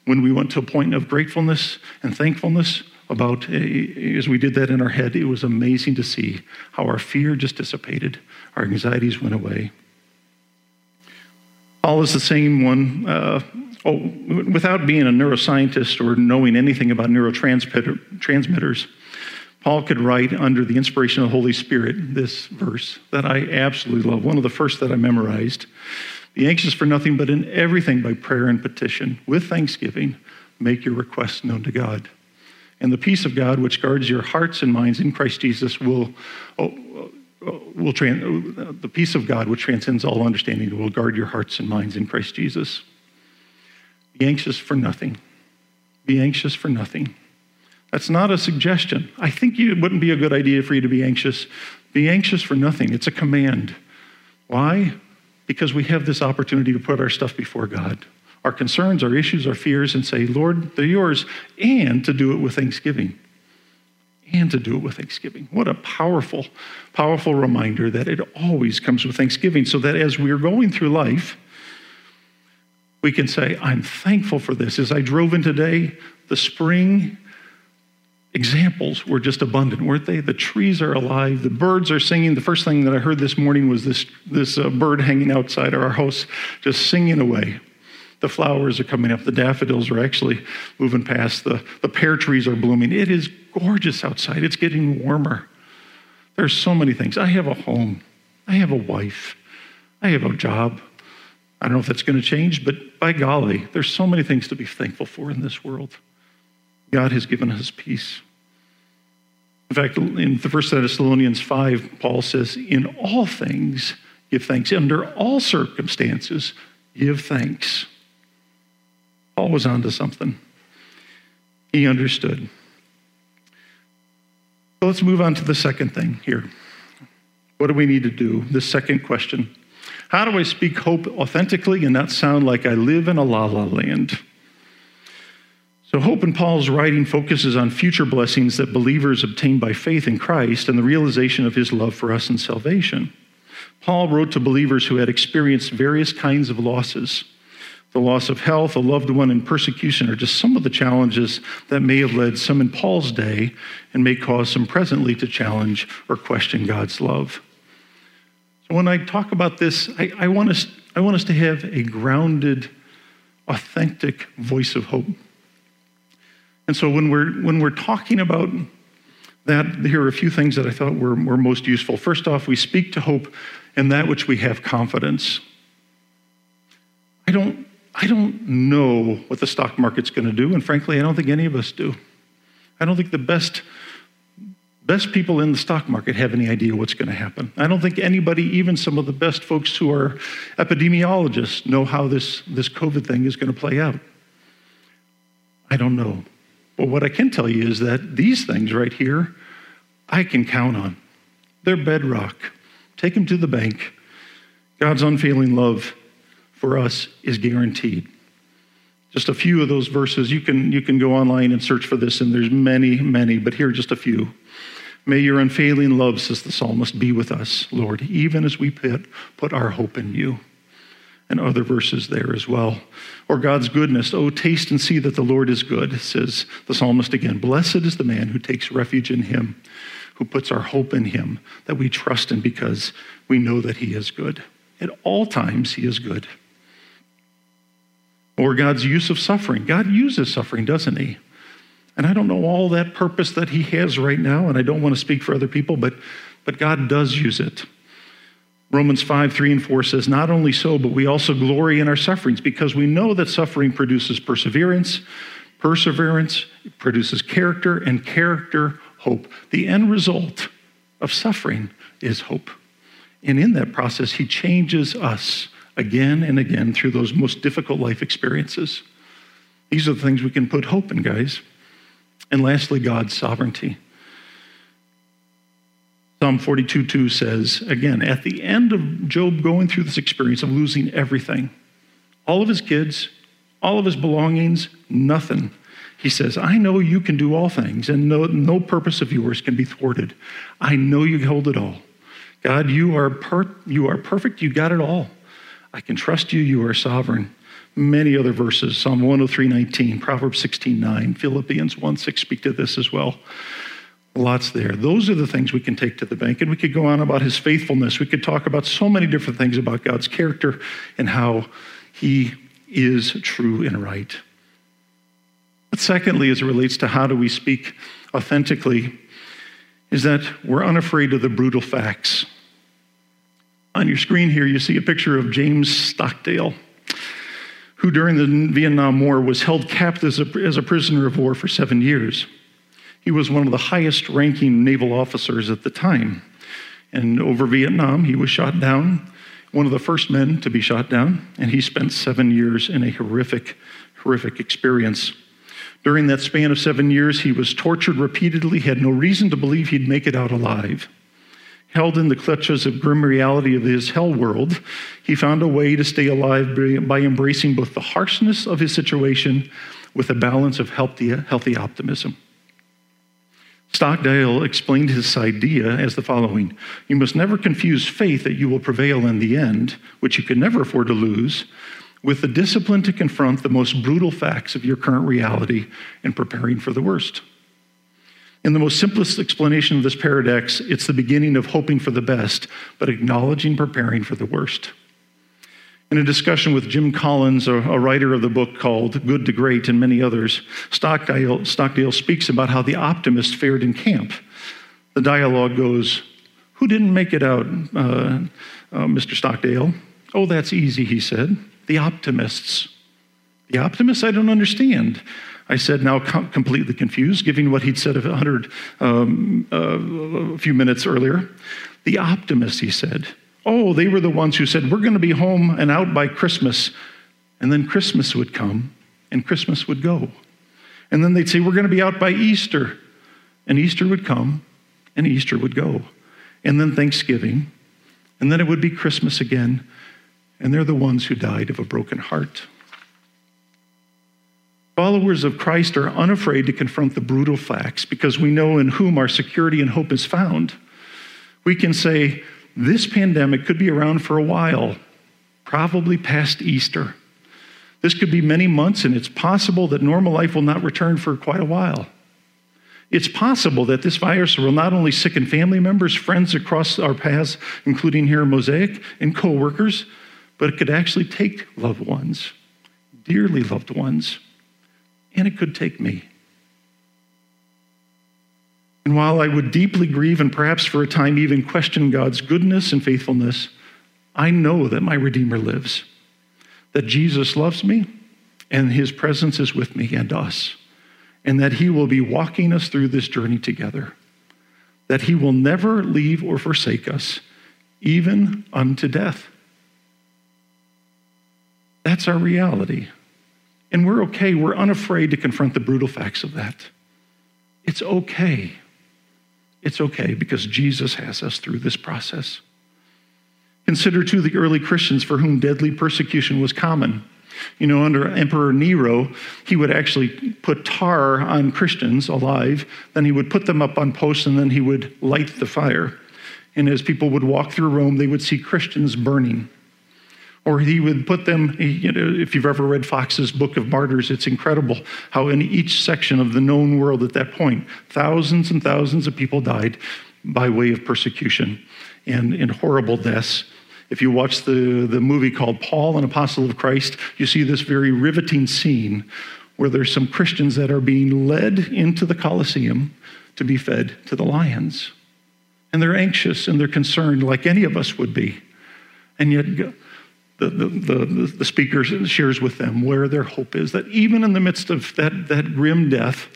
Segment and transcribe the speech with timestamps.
[0.06, 4.56] when we went to a point of gratefulness and thankfulness about eh, as we did
[4.56, 8.20] that in our head it was amazing to see how our fear just dissipated
[8.56, 9.72] our anxieties went away
[11.84, 13.40] paul is the same one uh,
[13.86, 13.98] oh,
[14.52, 18.88] without being a neuroscientist or knowing anything about neurotransmitters
[19.62, 24.10] paul could write under the inspiration of the holy spirit this verse that i absolutely
[24.10, 25.68] love one of the first that i memorized
[26.34, 30.16] Be anxious for nothing, but in everything by prayer and petition, with thanksgiving,
[30.60, 32.10] make your requests known to God.
[32.80, 36.12] And the peace of God, which guards your hearts and minds in Christ Jesus, will,
[37.46, 41.96] oh, the peace of God, which transcends all understanding, will guard your hearts and minds
[41.96, 42.84] in Christ Jesus.
[44.18, 45.18] Be anxious for nothing.
[46.06, 47.16] Be anxious for nothing.
[47.92, 49.12] That's not a suggestion.
[49.20, 51.46] I think it wouldn't be a good idea for you to be anxious.
[51.94, 52.92] Be anxious for nothing.
[52.92, 53.76] It's a command.
[54.48, 54.94] Why?
[55.46, 58.06] Because we have this opportunity to put our stuff before God,
[58.44, 61.26] our concerns, our issues, our fears, and say, Lord, they're yours,
[61.62, 63.20] and to do it with thanksgiving.
[64.34, 65.48] And to do it with thanksgiving.
[65.52, 66.48] What a powerful,
[66.94, 71.38] powerful reminder that it always comes with thanksgiving, so that as we're going through life,
[73.04, 74.80] we can say, I'm thankful for this.
[74.80, 75.96] As I drove in today,
[76.30, 77.18] the spring
[78.34, 80.20] examples were just abundant, weren't they?
[80.20, 82.34] The trees are alive, the birds are singing.
[82.34, 85.76] The first thing that I heard this morning was this, this uh, bird hanging outside
[85.76, 86.26] our house,
[86.62, 87.60] just singing away.
[88.24, 90.46] The flowers are coming up, the daffodils are actually
[90.80, 92.94] moving past, the, the pear trees are blooming.
[92.94, 95.50] It is gorgeous outside, it's getting warmer.
[96.38, 97.18] There's so many things.
[97.18, 98.02] I have a home,
[98.48, 99.36] I have a wife,
[100.02, 100.80] I have a job.
[101.60, 104.48] I don't know if that's going to change, but by golly, there's so many things
[104.48, 105.98] to be thankful for in this world.
[106.92, 108.22] God has given us peace.
[109.70, 113.96] In fact, in the First Thessalonians 5, Paul says, In all things,
[114.32, 114.72] give thanks.
[114.72, 116.54] Under all circumstances,
[116.96, 117.88] give thanks.
[119.36, 120.38] Paul was onto something.
[121.72, 122.50] He understood.
[124.80, 126.44] So let's move on to the second thing here.
[127.58, 128.44] What do we need to do?
[128.52, 129.54] The second question
[130.10, 133.46] How do I speak hope authentically and not sound like I live in a la
[133.46, 134.20] la land?
[135.94, 140.18] So, hope in Paul's writing focuses on future blessings that believers obtain by faith in
[140.18, 143.14] Christ and the realization of his love for us in salvation.
[143.80, 147.26] Paul wrote to believers who had experienced various kinds of losses.
[147.94, 151.42] The loss of health, a loved one, and persecution are just some of the challenges
[151.70, 153.54] that may have led some in Paul's day
[153.94, 157.42] and may cause some presently to challenge or question God's love.
[158.68, 161.64] So, when I talk about this, I, I want, us, I want us to have
[161.66, 162.70] a grounded,
[163.48, 165.06] authentic voice of hope.
[166.68, 168.50] And so when we're, when we're talking about
[169.46, 171.98] that, here are a few things that I thought were, were most useful.
[171.98, 173.34] First off, we speak to hope
[173.76, 175.42] in that which we have confidence.
[177.28, 181.04] I don't, I don't know what the stock market's going to do, and frankly, I
[181.04, 181.96] don't think any of us do.
[182.80, 183.62] I don't think the best,
[184.86, 187.54] best people in the stock market have any idea what's going to happen.
[187.56, 190.18] I don't think anybody, even some of the best folks who are
[190.58, 194.00] epidemiologists, know how this, this COVID thing is going to play out.
[195.70, 196.24] I don't know.
[196.76, 199.36] But what I can tell you is that these things right here,
[200.10, 200.98] I can count on.
[201.64, 202.36] They're bedrock.
[202.98, 203.94] Take them to the bank.
[204.80, 205.94] God's unfailing love
[206.64, 208.08] for us is guaranteed.
[209.10, 210.32] Just a few of those verses.
[210.32, 213.54] You can, you can go online and search for this, and there's many, many, but
[213.54, 214.34] here are just a few.
[215.06, 219.08] May your unfailing love, says the psalmist, be with us, Lord, even as we put,
[219.36, 220.40] put our hope in you
[221.30, 222.80] and other verses there as well.
[223.28, 224.14] Or God's goodness.
[224.14, 227.40] Oh, taste and see that the Lord is good, says the psalmist again.
[227.40, 229.62] Blessed is the man who takes refuge in him,
[230.16, 232.94] who puts our hope in him, that we trust in because
[233.28, 234.42] we know that he is good.
[234.80, 236.26] At all times, he is good.
[238.38, 239.66] Or God's use of suffering.
[239.66, 241.18] God uses suffering, doesn't he?
[241.96, 244.82] And I don't know all that purpose that he has right now, and I don't
[244.82, 245.94] want to speak for other people, but,
[246.44, 247.66] but God does use it.
[248.72, 251.96] Romans 5, 3 and 4 says, Not only so, but we also glory in our
[251.96, 255.02] sufferings because we know that suffering produces perseverance,
[255.60, 256.48] perseverance
[256.80, 259.28] produces character, and character, hope.
[259.52, 260.48] The end result
[261.00, 261.70] of suffering
[262.02, 262.50] is hope.
[263.22, 268.02] And in that process, He changes us again and again through those most difficult life
[268.02, 268.84] experiences.
[269.70, 271.42] These are the things we can put hope in, guys.
[272.32, 273.78] And lastly, God's sovereignty.
[276.22, 280.50] Psalm 42 2 says, again, at the end of Job going through this experience of
[280.50, 281.50] losing everything,
[282.26, 283.10] all of his kids,
[283.62, 285.52] all of his belongings, nothing.
[285.98, 289.42] He says, I know you can do all things, and no, no purpose of yours
[289.42, 290.14] can be thwarted.
[290.62, 291.76] I know you hold it all.
[292.42, 294.42] God, you are, per- you are perfect.
[294.42, 295.08] You got it all.
[295.74, 296.42] I can trust you.
[296.42, 297.34] You are sovereign.
[297.76, 302.78] Many other verses Psalm 103 19, Proverbs 16 9, Philippians 1 6 speak to this
[302.78, 303.16] as well.
[304.16, 304.74] Lots there.
[304.74, 306.42] Those are the things we can take to the bank.
[306.42, 308.00] And we could go on about his faithfulness.
[308.00, 310.60] We could talk about so many different things about God's character
[311.00, 311.48] and how
[311.92, 312.36] he
[312.70, 314.16] is true and right.
[315.72, 317.74] But secondly, as it relates to how do we speak
[318.14, 319.00] authentically,
[319.90, 322.28] is that we're unafraid of the brutal facts.
[323.76, 326.54] On your screen here, you see a picture of James Stockdale,
[327.78, 331.34] who during the Vietnam War was held captive as a, as a prisoner of war
[331.34, 332.28] for seven years.
[333.02, 336.22] He was one of the highest ranking naval officers at the time.
[336.92, 339.12] And over Vietnam, he was shot down,
[339.52, 342.84] one of the first men to be shot down, and he spent seven years in
[342.84, 343.58] a horrific,
[344.04, 345.14] horrific experience.
[345.84, 349.36] During that span of seven years, he was tortured repeatedly, He had no reason to
[349.36, 350.88] believe he'd make it out alive.
[351.74, 354.62] Held in the clutches of grim reality of his hell world,
[355.04, 356.56] he found a way to stay alive
[356.88, 359.50] by embracing both the harshness of his situation
[359.96, 362.16] with a balance of healthy, healthy optimism.
[363.72, 366.56] Stockdale explained his idea as the following
[366.88, 370.40] You must never confuse faith that you will prevail in the end, which you can
[370.40, 371.46] never afford to lose,
[372.04, 375.68] with the discipline to confront the most brutal facts of your current reality
[376.04, 377.24] and preparing for the worst.
[378.44, 382.02] In the most simplest explanation of this paradox, it's the beginning of hoping for the
[382.02, 384.72] best, but acknowledging preparing for the worst.
[385.92, 389.70] In a discussion with Jim Collins, a, writer of the book called Good to Great,
[389.70, 394.12] and many others, Stockdale, Stockdale speaks about how the optimist fared in camp.
[394.96, 396.02] The dialogue goes,
[396.54, 398.20] Who didn't make it out, uh,
[398.72, 399.16] uh, Mr.
[399.16, 399.74] Stockdale?
[400.14, 401.38] Oh, that's easy, he said.
[401.68, 402.70] The optimists.
[403.50, 405.02] The optimists I don't understand.
[405.50, 410.38] I said, now com- completely confused, giving what he'd said a, hundred, um, uh, a
[410.38, 411.30] few minutes earlier.
[411.84, 413.08] The optimists, he said.
[413.46, 416.08] Oh, they were the ones who said, we're going to be home and out by
[416.08, 416.72] Christmas.
[417.42, 418.74] And then Christmas would come
[419.12, 420.10] and Christmas would go.
[420.92, 422.78] And then they'd say, we're going to be out by Easter.
[423.46, 424.46] And Easter would come
[424.96, 425.82] and Easter would go.
[426.46, 427.52] And then Thanksgiving.
[428.22, 429.68] And then it would be Christmas again
[430.44, 432.44] and they're the ones who died of a broken heart.
[434.76, 438.98] Followers of Christ are unafraid to confront the brutal facts because we know in whom
[438.98, 440.54] our security and hope is found.
[441.44, 442.24] We can say,
[442.58, 444.76] this pandemic could be around for a while,
[445.46, 446.96] probably past Easter.
[447.82, 451.18] This could be many months, and it's possible that normal life will not return for
[451.18, 451.88] quite a while.
[452.90, 457.38] It's possible that this virus will not only sicken family members, friends across our paths,
[457.66, 459.86] including here in Mosaic, and coworkers,
[460.38, 462.34] but it could actually take loved ones,
[463.04, 464.20] dearly loved ones,
[465.16, 466.04] and it could take me.
[468.86, 472.74] And while I would deeply grieve and perhaps for a time even question God's goodness
[472.74, 473.50] and faithfulness,
[474.16, 475.84] I know that my Redeemer lives,
[476.74, 477.86] that Jesus loves me,
[478.52, 480.56] and his presence is with me and us,
[481.26, 483.94] and that he will be walking us through this journey together,
[484.88, 487.22] that he will never leave or forsake us,
[487.82, 489.28] even unto death.
[491.84, 492.90] That's our reality.
[493.74, 494.36] And we're okay.
[494.36, 496.68] We're unafraid to confront the brutal facts of that.
[497.66, 498.54] It's okay.
[499.64, 502.42] It's okay because Jesus has us through this process.
[503.66, 507.04] Consider, too, the early Christians for whom deadly persecution was common.
[507.58, 509.10] You know, under Emperor Nero,
[509.48, 510.10] he would actually
[510.44, 514.52] put tar on Christians alive, then he would put them up on posts, and then
[514.52, 515.98] he would light the fire.
[516.56, 519.50] And as people would walk through Rome, they would see Christians burning.
[520.46, 524.12] Or he would put them, you know, if you've ever read Fox's Book of Martyrs,
[524.12, 524.78] it's incredible
[525.12, 529.16] how in each section of the known world at that point, thousands and thousands of
[529.16, 529.78] people died
[530.26, 531.64] by way of persecution
[532.06, 533.46] and in horrible deaths.
[533.90, 537.62] If you watch the, the movie called Paul, an Apostle of Christ, you see this
[537.62, 539.10] very riveting scene
[539.56, 542.94] where there's some Christians that are being led into the Colosseum
[543.36, 544.92] to be fed to the lions.
[545.72, 548.42] And they're anxious and they're concerned, like any of us would be.
[549.20, 549.46] And yet,
[550.40, 554.34] the, the, the, the speaker shares with them where their hope is that even in
[554.34, 556.28] the midst of that, that grim death,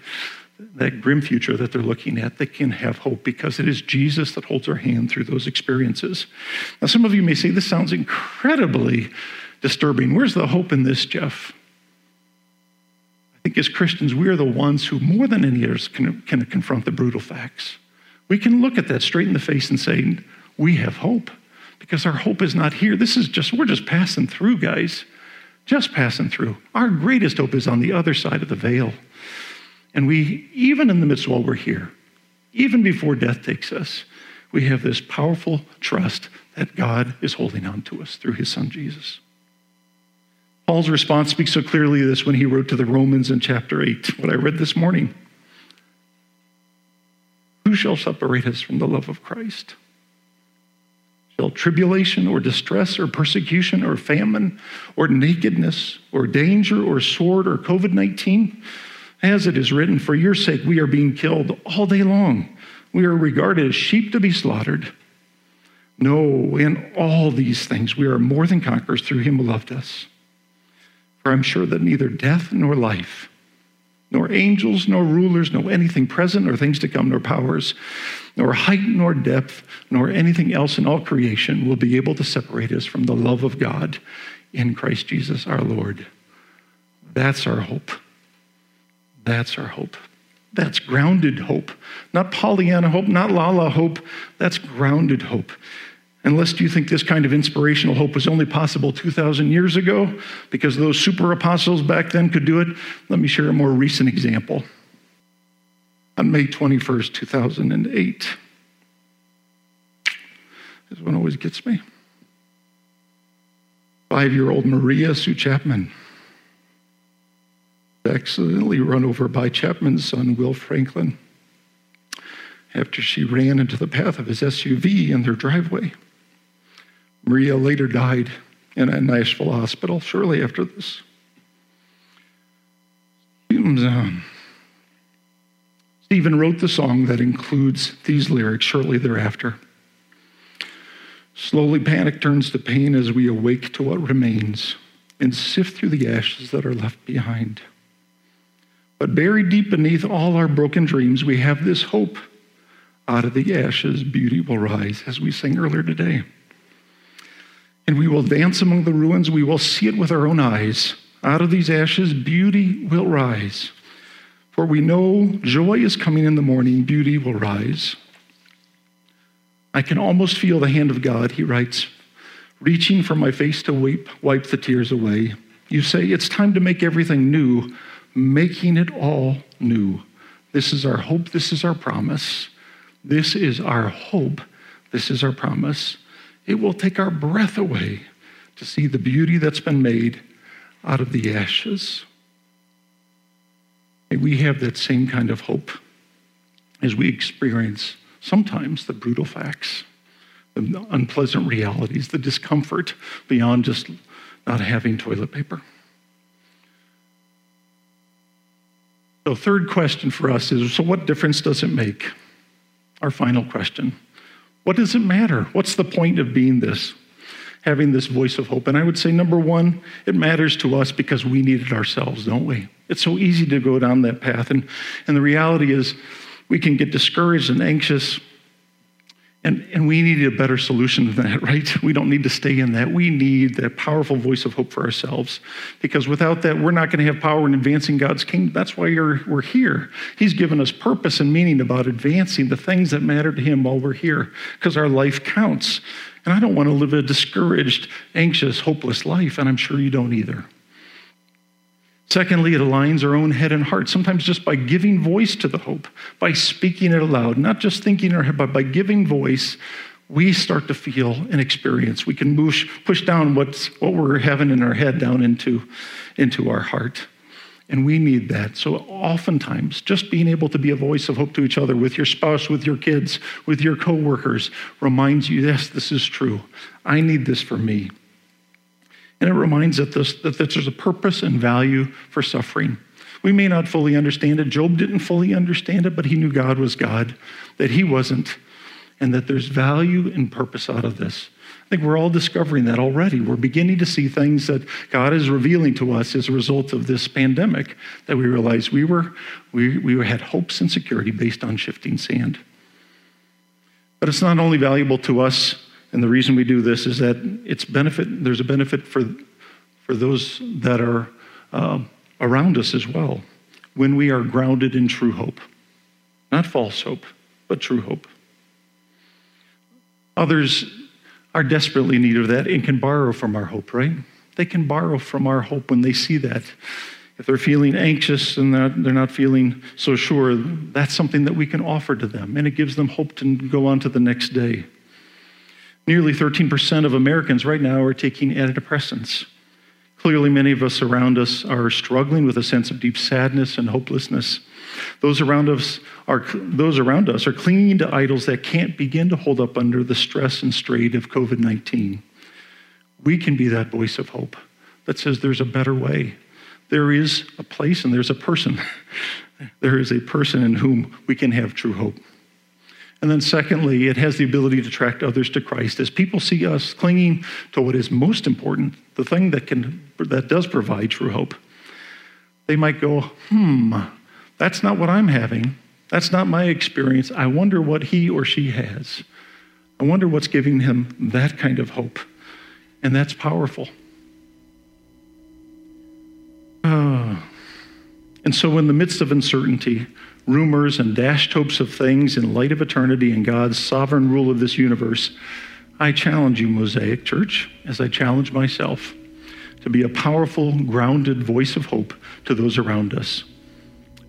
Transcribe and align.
that 0.76 1.02
grim 1.02 1.22
future 1.22 1.58
that 1.58 1.72
they're 1.72 1.82
looking 1.82 2.18
at, 2.18 2.38
they 2.38 2.46
can 2.46 2.72
have 2.72 3.00
hope 3.00 3.24
because 3.24 3.60
it 3.60 3.68
is 3.68 3.82
Jesus 3.82 4.34
that 4.34 4.46
holds 4.46 4.68
our 4.68 4.76
hand 4.76 5.10
through 5.10 5.26
those 5.26 5.48
experiences. 5.48 6.28
Now, 6.82 6.88
some 6.88 7.06
of 7.06 7.14
you 7.14 7.22
may 7.22 7.36
say, 7.36 7.50
This 7.50 7.68
sounds 7.68 7.94
incredibly 7.94 9.10
disturbing. 9.62 10.16
Where's 10.16 10.34
the 10.34 10.48
hope 10.48 10.72
in 10.72 10.84
this, 10.84 11.06
Jeff? 11.06 11.54
I 13.36 13.40
think 13.44 13.58
as 13.58 13.70
Christians, 13.70 14.14
we 14.14 14.28
are 14.28 14.36
the 14.36 14.44
ones 14.44 14.88
who, 14.88 15.00
more 15.00 15.28
than 15.28 15.46
any 15.46 15.64
others, 15.64 15.88
can, 15.88 16.22
can 16.24 16.46
confront 16.46 16.86
the 16.86 16.92
brutal 16.92 17.22
facts. 17.22 17.78
We 18.28 18.38
can 18.38 18.62
look 18.62 18.78
at 18.78 18.88
that 18.90 19.02
straight 19.02 19.28
in 19.28 19.34
the 19.34 19.40
face 19.40 19.70
and 19.70 19.80
say, 19.80 20.18
We 20.58 20.76
have 20.78 20.98
hope 20.98 21.32
because 21.80 22.06
our 22.06 22.14
hope 22.14 22.42
is 22.42 22.56
not 22.56 22.74
here. 22.74 22.96
This 22.96 23.18
is 23.18 23.28
just, 23.28 23.54
we're 23.54 23.66
just 23.66 23.86
passing 23.86 24.28
through, 24.28 24.60
guys. 24.60 25.06
Just 25.66 25.94
passing 25.94 26.30
through. 26.30 26.58
Our 26.74 26.90
greatest 26.90 27.38
hope 27.38 27.54
is 27.54 27.68
on 27.68 27.82
the 27.82 27.92
other 27.92 28.14
side 28.14 28.42
of 28.42 28.50
the 28.50 28.56
veil. 28.56 28.94
And 29.94 30.08
we, 30.08 30.50
even 30.54 30.90
in 30.90 31.00
the 31.00 31.06
midst 31.06 31.28
while 31.28 31.44
we're 31.44 31.56
here, 31.56 31.92
even 32.54 32.84
before 32.84 33.16
death 33.16 33.44
takes 33.44 33.72
us, 33.72 34.06
we 34.52 34.66
have 34.68 34.82
this 34.82 35.02
powerful 35.02 35.62
trust 35.80 36.30
that 36.56 36.76
God 36.76 37.16
is 37.22 37.34
holding 37.34 37.66
on 37.66 37.82
to 37.84 38.02
us 38.02 38.16
through 38.16 38.34
his 38.34 38.50
son 38.50 38.70
Jesus. 38.70 39.20
Paul's 40.66 40.90
response 40.90 41.32
speaks 41.32 41.54
so 41.54 41.62
clearly 41.62 42.02
this 42.02 42.26
when 42.26 42.36
he 42.36 42.46
wrote 42.46 42.68
to 42.70 42.76
the 42.76 42.86
Romans 42.86 43.32
in 43.32 43.40
chapter 43.40 43.82
8, 43.82 44.20
what 44.20 44.32
I 44.32 44.36
read 44.36 44.58
this 44.58 44.76
morning. 44.76 45.14
Who 47.66 47.76
shall 47.76 47.98
separate 47.98 48.46
us 48.46 48.62
from 48.62 48.80
the 48.80 48.88
love 48.88 49.10
of 49.10 49.24
Christ? 49.24 49.76
Tribulation 51.54 52.28
or 52.28 52.40
distress 52.40 52.98
or 52.98 53.08
persecution 53.08 53.84
or 53.84 53.96
famine 53.96 54.60
or 54.96 55.08
nakedness 55.08 56.00
or 56.12 56.26
danger 56.26 56.84
or 56.84 57.00
sword 57.00 57.48
or 57.48 57.58
COVID 57.58 57.94
19? 57.94 58.62
As 59.22 59.48
it 59.48 59.58
is 59.58 59.72
written, 59.72 60.00
for 60.00 60.16
your 60.16 60.36
sake 60.36 60.62
we 60.66 60.80
are 60.80 60.88
being 60.88 61.16
killed 61.16 61.60
all 61.66 61.86
day 61.86 62.04
long. 62.04 62.58
We 62.92 63.06
are 63.06 63.16
regarded 63.16 63.68
as 63.68 63.76
sheep 63.76 64.12
to 64.12 64.20
be 64.20 64.32
slaughtered. 64.32 64.92
No, 66.00 66.58
in 66.58 66.92
all 66.96 67.32
these 67.32 67.66
things 67.68 67.96
we 67.96 68.08
are 68.08 68.20
more 68.20 68.48
than 68.48 68.62
conquerors 68.62 69.02
through 69.02 69.20
him 69.20 69.38
who 69.38 69.44
loved 69.44 69.72
us. 69.72 70.08
For 71.24 71.32
I'm 71.32 71.44
sure 71.44 71.66
that 71.66 71.82
neither 71.82 72.10
death 72.10 72.52
nor 72.52 72.76
life, 72.76 73.30
nor 74.12 74.32
angels, 74.32 74.88
nor 74.88 75.04
rulers, 75.04 75.52
nor 75.52 75.70
anything 75.70 76.08
present, 76.08 76.46
nor 76.46 76.56
things 76.56 76.80
to 76.80 76.88
come, 76.88 77.10
nor 77.10 77.20
powers, 77.20 77.74
nor 78.36 78.54
height, 78.54 78.82
nor 78.82 79.14
depth, 79.14 79.64
nor 79.90 80.10
anything 80.10 80.54
else 80.54 80.78
in 80.78 80.88
all 80.88 81.02
creation 81.02 81.68
will 81.68 81.76
be 81.76 81.96
able 81.98 82.16
to 82.16 82.24
separate 82.24 82.72
us 82.72 82.86
from 82.86 83.04
the 83.04 83.16
love 83.16 83.44
of 83.44 83.60
God 83.60 84.00
in 84.54 84.74
Christ 84.74 85.08
Jesus 85.08 85.46
our 85.46 85.62
Lord. 85.62 86.08
That's 87.14 87.46
our 87.48 87.62
hope. 87.62 87.92
That's 89.24 89.58
our 89.58 89.68
hope. 89.68 89.98
That's 90.54 90.80
grounded 90.80 91.40
hope. 91.40 91.72
Not 92.14 92.32
Pollyanna 92.32 92.90
hope, 92.90 93.08
not 93.08 93.32
la 93.32 93.50
la 93.50 93.70
hope. 93.70 94.00
That's 94.38 94.58
grounded 94.58 95.22
hope. 95.22 95.52
Unless 96.28 96.60
you 96.60 96.68
think 96.68 96.90
this 96.90 97.04
kind 97.04 97.24
of 97.24 97.32
inspirational 97.32 97.96
hope 97.96 98.14
was 98.14 98.28
only 98.28 98.46
possible 98.46 98.92
2,000 98.92 99.50
years 99.50 99.78
ago 99.78 100.14
because 100.50 100.76
those 100.76 101.00
super 101.00 101.32
apostles 101.32 101.82
back 101.82 102.12
then 102.12 102.30
could 102.30 102.44
do 102.44 102.60
it, 102.60 102.68
let 103.08 103.18
me 103.18 103.30
share 103.30 103.48
a 103.48 103.54
more 103.54 103.72
recent 103.72 104.10
example. 104.10 104.62
On 106.18 106.30
May 106.30 106.44
21st, 106.44 107.14
2008, 107.14 108.38
this 110.90 111.00
one 111.00 111.16
always 111.16 111.38
gets 111.38 111.66
me. 111.66 111.80
Five 114.10 114.34
year 114.34 114.52
old 114.52 114.66
Maria 114.66 115.16
Sue 115.16 115.34
Chapman 115.34 115.94
accidentally 118.06 118.82
run 118.82 119.06
over 119.06 119.30
by 119.30 119.48
Chapman's 119.48 120.04
son, 120.04 120.36
Will 120.36 120.54
Franklin, 120.54 121.18
after 122.76 123.02
she 123.02 123.24
ran 123.24 123.60
into 123.60 123.78
the 123.78 123.88
path 123.88 124.20
of 124.20 124.26
his 124.26 124.42
SUV 124.42 125.10
in 125.10 125.24
their 125.24 125.32
driveway. 125.32 125.94
Maria 127.28 127.58
later 127.58 127.88
died 127.88 128.32
in 128.78 128.88
a 128.88 129.02
Nashville 129.02 129.52
hospital 129.52 130.00
shortly 130.00 130.42
after 130.42 130.64
this. 130.64 131.02
Um, 133.52 134.24
Steven 136.04 136.40
wrote 136.40 136.60
the 136.60 136.70
song 136.70 137.08
that 137.08 137.20
includes 137.20 137.98
these 138.06 138.30
lyrics 138.30 138.64
shortly 138.64 138.98
thereafter. 138.98 139.56
Slowly, 141.36 141.80
panic 141.80 142.22
turns 142.22 142.50
to 142.52 142.60
pain 142.60 142.96
as 142.96 143.12
we 143.12 143.28
awake 143.28 143.74
to 143.74 143.84
what 143.84 144.08
remains 144.08 144.76
and 145.20 145.36
sift 145.36 145.78
through 145.78 145.90
the 145.90 146.08
ashes 146.08 146.52
that 146.52 146.66
are 146.66 146.74
left 146.74 147.06
behind. 147.06 147.62
But 149.00 149.16
buried 149.16 149.50
deep 149.50 149.70
beneath 149.70 150.06
all 150.06 150.38
our 150.38 150.48
broken 150.48 150.86
dreams, 150.86 151.26
we 151.26 151.38
have 151.38 151.66
this 151.66 151.84
hope. 151.84 152.18
Out 153.08 153.26
of 153.26 153.34
the 153.34 153.54
ashes, 153.54 154.04
beauty 154.04 154.40
will 154.42 154.58
rise, 154.58 155.04
as 155.06 155.20
we 155.20 155.32
sang 155.32 155.58
earlier 155.58 155.84
today. 155.84 156.24
And 157.88 157.98
we 157.98 158.08
will 158.08 158.24
dance 158.24 158.62
among 158.62 158.84
the 158.84 158.94
ruins. 158.94 159.32
We 159.32 159.44
will 159.44 159.58
see 159.58 159.88
it 159.88 159.98
with 159.98 160.12
our 160.12 160.28
own 160.28 160.40
eyes. 160.40 160.96
Out 161.24 161.42
of 161.42 161.50
these 161.50 161.70
ashes, 161.70 162.14
beauty 162.14 162.86
will 162.86 163.08
rise. 163.08 163.72
For 164.52 164.66
we 164.66 164.82
know 164.82 165.28
joy 165.42 165.80
is 165.80 165.96
coming 165.96 166.26
in 166.26 166.36
the 166.36 166.42
morning, 166.42 166.84
beauty 166.84 167.18
will 167.18 167.34
rise. 167.34 167.96
I 169.74 169.82
can 169.82 169.98
almost 169.98 170.38
feel 170.38 170.60
the 170.60 170.70
hand 170.70 170.90
of 170.90 171.02
God, 171.02 171.34
he 171.34 171.44
writes, 171.44 171.88
reaching 172.60 173.04
for 173.04 173.16
my 173.16 173.32
face 173.32 173.62
to 173.64 173.74
wipe, 173.74 174.10
wipe 174.24 174.48
the 174.48 174.58
tears 174.58 174.92
away. 174.92 175.36
You 175.70 175.82
say, 175.82 176.06
It's 176.06 176.28
time 176.28 176.54
to 176.56 176.60
make 176.60 176.82
everything 176.82 177.30
new 177.30 177.72
making 178.18 178.78
it 178.78 178.92
all 178.96 179.38
new. 179.60 180.02
This 180.52 180.74
is 180.74 180.86
our 180.86 180.98
hope. 180.98 181.30
This 181.30 181.54
is 181.54 181.64
our 181.64 181.76
promise. 181.76 182.50
This 183.04 183.36
is 183.36 183.60
our 183.60 183.90
hope. 183.90 184.42
This 184.92 185.12
is 185.12 185.24
our 185.24 185.32
promise. 185.32 185.98
It 186.48 186.56
will 186.56 186.74
take 186.74 186.98
our 186.98 187.12
breath 187.12 187.58
away 187.58 188.04
to 188.56 188.66
see 188.66 188.88
the 188.88 188.98
beauty 188.98 189.38
that's 189.38 189.60
been 189.60 189.82
made 189.82 190.22
out 190.84 191.02
of 191.02 191.12
the 191.12 191.36
ashes. 191.36 192.06
May 194.10 194.18
we 194.18 194.38
have 194.38 194.60
that 194.62 194.78
same 194.78 195.08
kind 195.08 195.30
of 195.30 195.42
hope 195.42 195.70
as 196.82 196.96
we 196.96 197.10
experience 197.10 197.98
sometimes 198.22 198.86
the 198.86 198.94
brutal 198.94 199.26
facts, 199.26 199.84
the 200.56 200.86
unpleasant 200.90 201.48
realities, 201.48 202.08
the 202.08 202.18
discomfort 202.18 202.94
beyond 203.28 203.66
just 203.66 203.90
not 204.46 204.62
having 204.62 204.98
toilet 204.98 205.32
paper. 205.32 205.62
So, 209.26 209.36
third 209.36 209.70
question 209.70 210.10
for 210.10 210.32
us 210.32 210.54
is 210.54 210.74
so, 210.74 210.84
what 210.84 211.06
difference 211.06 211.42
does 211.42 211.62
it 211.62 211.68
make? 211.68 212.14
Our 213.02 213.12
final 213.12 213.44
question. 213.44 213.94
What 214.68 214.76
does 214.76 214.96
it 214.96 215.00
matter? 215.00 215.44
What's 215.54 215.76
the 215.76 215.86
point 215.86 216.20
of 216.20 216.34
being 216.34 216.60
this? 216.60 216.94
Having 217.62 217.94
this 217.94 218.08
voice 218.08 218.38
of 218.38 218.48
hope. 218.48 218.68
And 218.68 218.78
I 218.78 218.84
would 218.84 219.00
say, 219.00 219.14
number 219.14 219.40
one, 219.40 219.82
it 220.06 220.14
matters 220.14 220.58
to 220.58 220.76
us 220.76 220.92
because 220.92 221.26
we 221.26 221.42
need 221.42 221.62
it 221.62 221.72
ourselves, 221.72 222.26
don't 222.26 222.46
we? 222.46 222.68
It's 222.90 223.02
so 223.02 223.18
easy 223.18 223.46
to 223.46 223.62
go 223.62 223.80
down 223.80 224.02
that 224.02 224.20
path. 224.20 224.52
And, 224.52 224.68
and 225.08 225.16
the 225.16 225.22
reality 225.22 225.72
is, 225.72 225.96
we 226.50 226.60
can 226.60 226.76
get 226.76 226.92
discouraged 226.92 227.50
and 227.50 227.64
anxious 227.64 228.20
and, 229.48 229.66
and 229.72 229.88
we 229.88 230.02
need 230.02 230.22
a 230.28 230.36
better 230.36 230.58
solution 230.58 231.16
than 231.16 231.32
that, 231.32 231.42
right? 231.42 231.82
We 231.82 231.94
don't 231.94 232.10
need 232.10 232.24
to 232.24 232.30
stay 232.30 232.60
in 232.60 232.74
that. 232.74 232.92
We 232.92 233.10
need 233.10 233.56
that 233.56 233.78
powerful 233.78 234.18
voice 234.18 234.44
of 234.44 234.54
hope 234.54 234.74
for 234.74 234.84
ourselves. 234.84 235.40
Because 235.82 236.06
without 236.06 236.42
that, 236.42 236.60
we're 236.60 236.72
not 236.72 236.92
going 236.92 237.06
to 237.06 237.14
have 237.14 237.22
power 237.22 237.48
in 237.48 237.54
advancing 237.54 237.98
God's 237.98 238.26
kingdom. 238.26 238.52
That's 238.52 238.76
why 238.76 238.88
we're 238.88 239.42
here. 239.42 239.90
He's 240.18 240.34
given 240.34 240.60
us 240.60 240.74
purpose 240.74 241.22
and 241.22 241.32
meaning 241.32 241.62
about 241.62 241.88
advancing 241.88 242.50
the 242.50 242.58
things 242.58 242.92
that 242.92 243.02
matter 243.02 243.32
to 243.32 243.42
Him 243.42 243.64
while 243.64 243.80
we're 243.80 243.94
here, 243.94 244.34
because 244.60 244.76
our 244.76 244.90
life 244.90 245.24
counts. 245.24 245.80
And 246.26 246.34
I 246.34 246.42
don't 246.42 246.56
want 246.56 246.68
to 246.68 246.74
live 246.74 246.92
a 246.92 247.02
discouraged, 247.02 247.90
anxious, 248.16 248.60
hopeless 248.60 249.06
life, 249.06 249.38
and 249.38 249.48
I'm 249.48 249.56
sure 249.56 249.80
you 249.80 249.90
don't 249.90 250.12
either. 250.12 250.44
Secondly, 252.10 252.54
it 252.54 252.62
aligns 252.62 253.04
our 253.04 253.16
own 253.16 253.32
head 253.32 253.52
and 253.52 253.66
heart, 253.66 253.90
sometimes 253.90 254.24
just 254.24 254.46
by 254.46 254.56
giving 254.56 255.02
voice 255.02 255.36
to 255.36 255.48
the 255.48 255.58
hope, 255.58 255.88
by 256.20 256.32
speaking 256.32 256.94
it 256.94 257.02
aloud, 257.02 257.38
not 257.38 257.60
just 257.60 257.84
thinking 257.84 258.12
in 258.12 258.16
our 258.16 258.24
head, 258.24 258.38
but 258.38 258.54
by 258.54 258.64
giving 258.64 259.06
voice, 259.06 259.58
we 260.08 260.32
start 260.32 260.68
to 260.70 260.74
feel 260.74 261.12
and 261.12 261.42
experience. 261.42 262.06
We 262.06 262.14
can 262.14 262.36
push, 262.36 262.66
push 262.86 263.06
down 263.06 263.36
what's, 263.36 263.68
what 263.82 263.94
we're 263.94 264.20
having 264.20 264.52
in 264.52 264.64
our 264.64 264.74
head 264.74 265.00
down 265.00 265.22
into, 265.22 265.68
into 266.16 266.50
our 266.50 266.62
heart. 266.62 267.08
And 267.70 267.86
we 267.86 268.00
need 268.00 268.30
that. 268.30 268.56
So, 268.56 268.78
oftentimes, 268.78 269.82
just 269.82 270.10
being 270.10 270.30
able 270.30 270.48
to 270.48 270.58
be 270.58 270.70
a 270.70 270.76
voice 270.78 271.10
of 271.10 271.18
hope 271.18 271.34
to 271.34 271.44
each 271.44 271.58
other 271.58 271.76
with 271.76 271.98
your 271.98 272.06
spouse, 272.06 272.48
with 272.48 272.66
your 272.66 272.78
kids, 272.78 273.20
with 273.46 273.60
your 273.60 273.76
coworkers 273.76 274.50
reminds 274.80 275.30
you 275.30 275.42
yes, 275.42 275.68
this 275.68 275.92
is 275.92 276.06
true. 276.06 276.40
I 276.86 277.02
need 277.02 277.26
this 277.26 277.42
for 277.42 277.58
me. 277.58 277.92
And 279.20 279.30
it 279.30 279.34
reminds 279.34 279.80
us 279.80 280.14
that 280.22 280.38
there's 280.38 280.68
a 280.68 280.72
purpose 280.72 281.24
and 281.24 281.40
value 281.40 281.86
for 282.12 282.22
suffering. 282.22 282.78
We 283.24 283.32
may 283.32 283.48
not 283.48 283.68
fully 283.68 283.96
understand 283.96 284.40
it. 284.40 284.46
Job 284.50 284.78
didn't 284.78 285.00
fully 285.00 285.34
understand 285.34 285.86
it, 285.86 285.96
but 285.96 286.06
he 286.06 286.16
knew 286.16 286.32
God 286.32 286.60
was 286.60 286.76
God, 286.76 287.16
that 287.58 287.72
he 287.72 287.84
wasn't, 287.84 288.38
and 289.00 289.14
that 289.14 289.28
there's 289.28 289.48
value 289.48 290.12
and 290.14 290.32
purpose 290.32 290.70
out 290.70 290.86
of 290.86 290.98
this. 290.98 291.30
I 291.66 291.70
think 291.70 291.84
we're 291.84 291.98
all 291.98 292.10
discovering 292.10 292.64
that 292.66 292.80
already. 292.80 293.20
We're 293.20 293.36
beginning 293.36 293.80
to 293.80 293.86
see 293.86 294.08
things 294.08 294.48
that 294.48 294.66
God 294.90 295.12
is 295.12 295.30
revealing 295.30 295.74
to 295.76 295.92
us 295.92 296.16
as 296.16 296.30
a 296.30 296.32
result 296.32 296.72
of 296.72 296.88
this 296.88 297.10
pandemic 297.10 297.76
that 298.06 298.16
we 298.16 298.26
realize 298.26 298.72
we 298.72 298.86
were 298.86 299.14
we, 299.52 299.78
we 299.80 300.06
had 300.08 300.22
hopes 300.22 300.62
and 300.62 300.72
security 300.72 301.12
based 301.12 301.44
on 301.44 301.58
shifting 301.58 301.98
sand. 301.98 302.40
But 304.00 304.08
it's 304.08 304.22
not 304.22 304.40
only 304.40 304.58
valuable 304.58 304.98
to 305.00 305.20
us 305.20 305.56
and 305.92 306.04
the 306.04 306.08
reason 306.08 306.36
we 306.36 306.44
do 306.44 306.62
this 306.62 306.86
is 306.86 306.98
that 307.00 307.18
it's 307.46 307.66
benefit, 307.66 308.24
there's 308.24 308.40
a 308.40 308.44
benefit 308.44 308.86
for, 308.86 309.04
for 309.86 309.96
those 309.96 310.42
that 310.62 310.82
are 310.82 311.08
uh, 311.54 311.80
around 312.20 312.58
us 312.58 312.74
as 312.74 312.88
well 312.88 313.22
when 313.76 313.96
we 313.96 314.10
are 314.10 314.22
grounded 314.22 314.76
in 314.76 314.88
true 314.88 315.12
hope. 315.12 315.40
Not 316.32 316.46
false 316.46 316.82
hope, 316.82 317.06
but 317.48 317.62
true 317.62 317.82
hope. 317.82 318.08
Others 320.18 320.66
are 321.36 321.44
desperately 321.44 321.98
in 321.98 322.02
need 322.02 322.18
of 322.18 322.28
that 322.28 322.48
and 322.48 322.64
can 322.64 322.80
borrow 322.80 323.14
from 323.14 323.36
our 323.36 323.46
hope, 323.46 323.74
right? 323.74 323.92
They 324.36 324.46
can 324.46 324.68
borrow 324.68 324.98
from 324.98 325.28
our 325.28 325.42
hope 325.42 325.70
when 325.70 325.82
they 325.82 325.94
see 325.94 326.18
that. 326.18 326.44
If 327.18 327.26
they're 327.26 327.38
feeling 327.38 327.76
anxious 327.76 328.38
and 328.38 328.54
they're 328.54 328.94
not 328.94 329.10
feeling 329.10 329.64
so 329.76 329.96
sure, 329.96 330.36
that's 330.36 330.94
something 330.94 331.26
that 331.26 331.36
we 331.36 331.48
can 331.48 331.62
offer 331.62 331.96
to 331.96 332.06
them, 332.06 332.38
and 332.38 332.46
it 332.46 332.52
gives 332.52 332.76
them 332.76 332.88
hope 332.88 333.16
to 333.16 333.36
go 333.36 333.66
on 333.66 333.80
to 333.82 333.90
the 333.90 334.00
next 334.00 334.30
day. 334.30 334.66
Nearly 335.88 336.12
13% 336.12 336.86
of 336.86 336.94
Americans 336.94 337.46
right 337.46 337.62
now 337.62 337.82
are 337.82 337.94
taking 337.94 338.32
antidepressants. 338.32 339.26
Clearly, 339.98 340.30
many 340.30 340.52
of 340.52 340.62
us 340.62 340.82
around 340.82 341.18
us 341.18 341.44
are 341.46 341.70
struggling 341.70 342.26
with 342.26 342.38
a 342.38 342.44
sense 342.44 342.70
of 342.70 342.80
deep 342.80 342.98
sadness 342.98 343.58
and 343.58 343.70
hopelessness. 343.70 344.42
Those 345.02 345.22
around 345.22 345.50
us 345.50 345.80
are, 346.08 346.26
those 346.34 346.78
around 346.78 347.10
us 347.10 347.26
are 347.26 347.34
clinging 347.34 347.78
to 347.80 347.96
idols 347.96 348.26
that 348.26 348.44
can't 348.44 348.78
begin 348.78 349.10
to 349.10 349.16
hold 349.16 349.40
up 349.40 349.58
under 349.58 349.84
the 349.84 349.96
stress 349.96 350.44
and 350.44 350.54
strain 350.54 350.96
of 350.96 351.10
COVID 351.10 351.40
19. 351.40 352.04
We 353.04 353.18
can 353.18 353.38
be 353.38 353.48
that 353.48 353.72
voice 353.72 353.98
of 353.98 354.10
hope 354.10 354.36
that 354.86 355.00
says 355.00 355.20
there's 355.20 355.42
a 355.42 355.46
better 355.46 355.74
way. 355.74 356.16
There 356.70 356.92
is 356.92 357.28
a 357.40 357.44
place 357.44 357.86
and 357.86 357.94
there's 357.94 358.10
a 358.10 358.16
person. 358.16 358.60
there 359.62 359.80
is 359.80 359.92
a 359.92 360.00
person 360.02 360.44
in 360.44 360.56
whom 360.56 360.98
we 361.08 361.16
can 361.16 361.32
have 361.32 361.54
true 361.54 361.74
hope. 361.74 361.96
And 363.02 363.12
then, 363.12 363.22
secondly, 363.22 363.88
it 363.88 363.98
has 363.98 364.18
the 364.18 364.24
ability 364.24 364.62
to 364.62 364.68
attract 364.68 365.04
others 365.04 365.30
to 365.32 365.42
Christ. 365.42 365.80
As 365.80 365.90
people 365.90 366.20
see 366.20 366.46
us 366.46 366.74
clinging 366.74 367.24
to 367.52 367.62
what 367.62 367.76
is 367.76 367.92
most 367.92 368.26
important, 368.26 368.74
the 368.96 369.04
thing 369.04 369.32
that, 369.32 369.46
can, 369.46 369.92
that 370.00 370.28
does 370.28 370.48
provide 370.48 370.90
true 370.90 371.12
hope, 371.12 371.36
they 372.48 372.56
might 372.56 372.82
go, 372.82 373.02
hmm, 373.30 373.80
that's 374.38 374.64
not 374.64 374.80
what 374.80 374.90
I'm 374.90 375.10
having. 375.10 375.56
That's 375.90 376.12
not 376.12 376.28
my 376.28 376.46
experience. 376.46 377.12
I 377.12 377.28
wonder 377.28 377.62
what 377.62 377.84
he 377.84 378.10
or 378.10 378.26
she 378.26 378.52
has. 378.52 379.04
I 379.80 379.84
wonder 379.84 380.08
what's 380.08 380.28
giving 380.28 380.62
him 380.62 380.96
that 381.12 381.38
kind 381.38 381.60
of 381.60 381.72
hope. 381.72 382.00
And 382.82 382.96
that's 382.96 383.14
powerful. 383.14 383.70
Uh, 386.64 387.18
and 388.26 388.36
so, 388.36 388.58
in 388.58 388.68
the 388.68 388.74
midst 388.74 389.02
of 389.02 389.12
uncertainty, 389.12 389.88
rumors, 390.28 390.78
and 390.78 390.96
dashed 390.96 391.34
hopes 391.34 391.60
of 391.60 391.74
things 391.74 392.18
in 392.18 392.34
light 392.34 392.52
of 392.52 392.62
eternity 392.62 393.12
and 393.14 393.26
God's 393.26 393.58
sovereign 393.58 394.12
rule 394.12 394.30
of 394.30 394.40
this 394.40 394.58
universe, 394.58 395.12
I 395.80 395.94
challenge 395.94 396.42
you, 396.42 396.48
Mosaic 396.48 397.06
Church, 397.06 397.50
as 397.66 397.80
I 397.80 397.88
challenge 397.88 398.32
myself, 398.34 398.94
to 399.62 399.70
be 399.70 399.84
a 399.84 399.90
powerful, 399.90 400.52
grounded 400.64 401.24
voice 401.24 401.56
of 401.56 401.68
hope 401.68 401.94
to 402.26 402.36
those 402.36 402.58
around 402.58 402.94
us. 402.94 403.24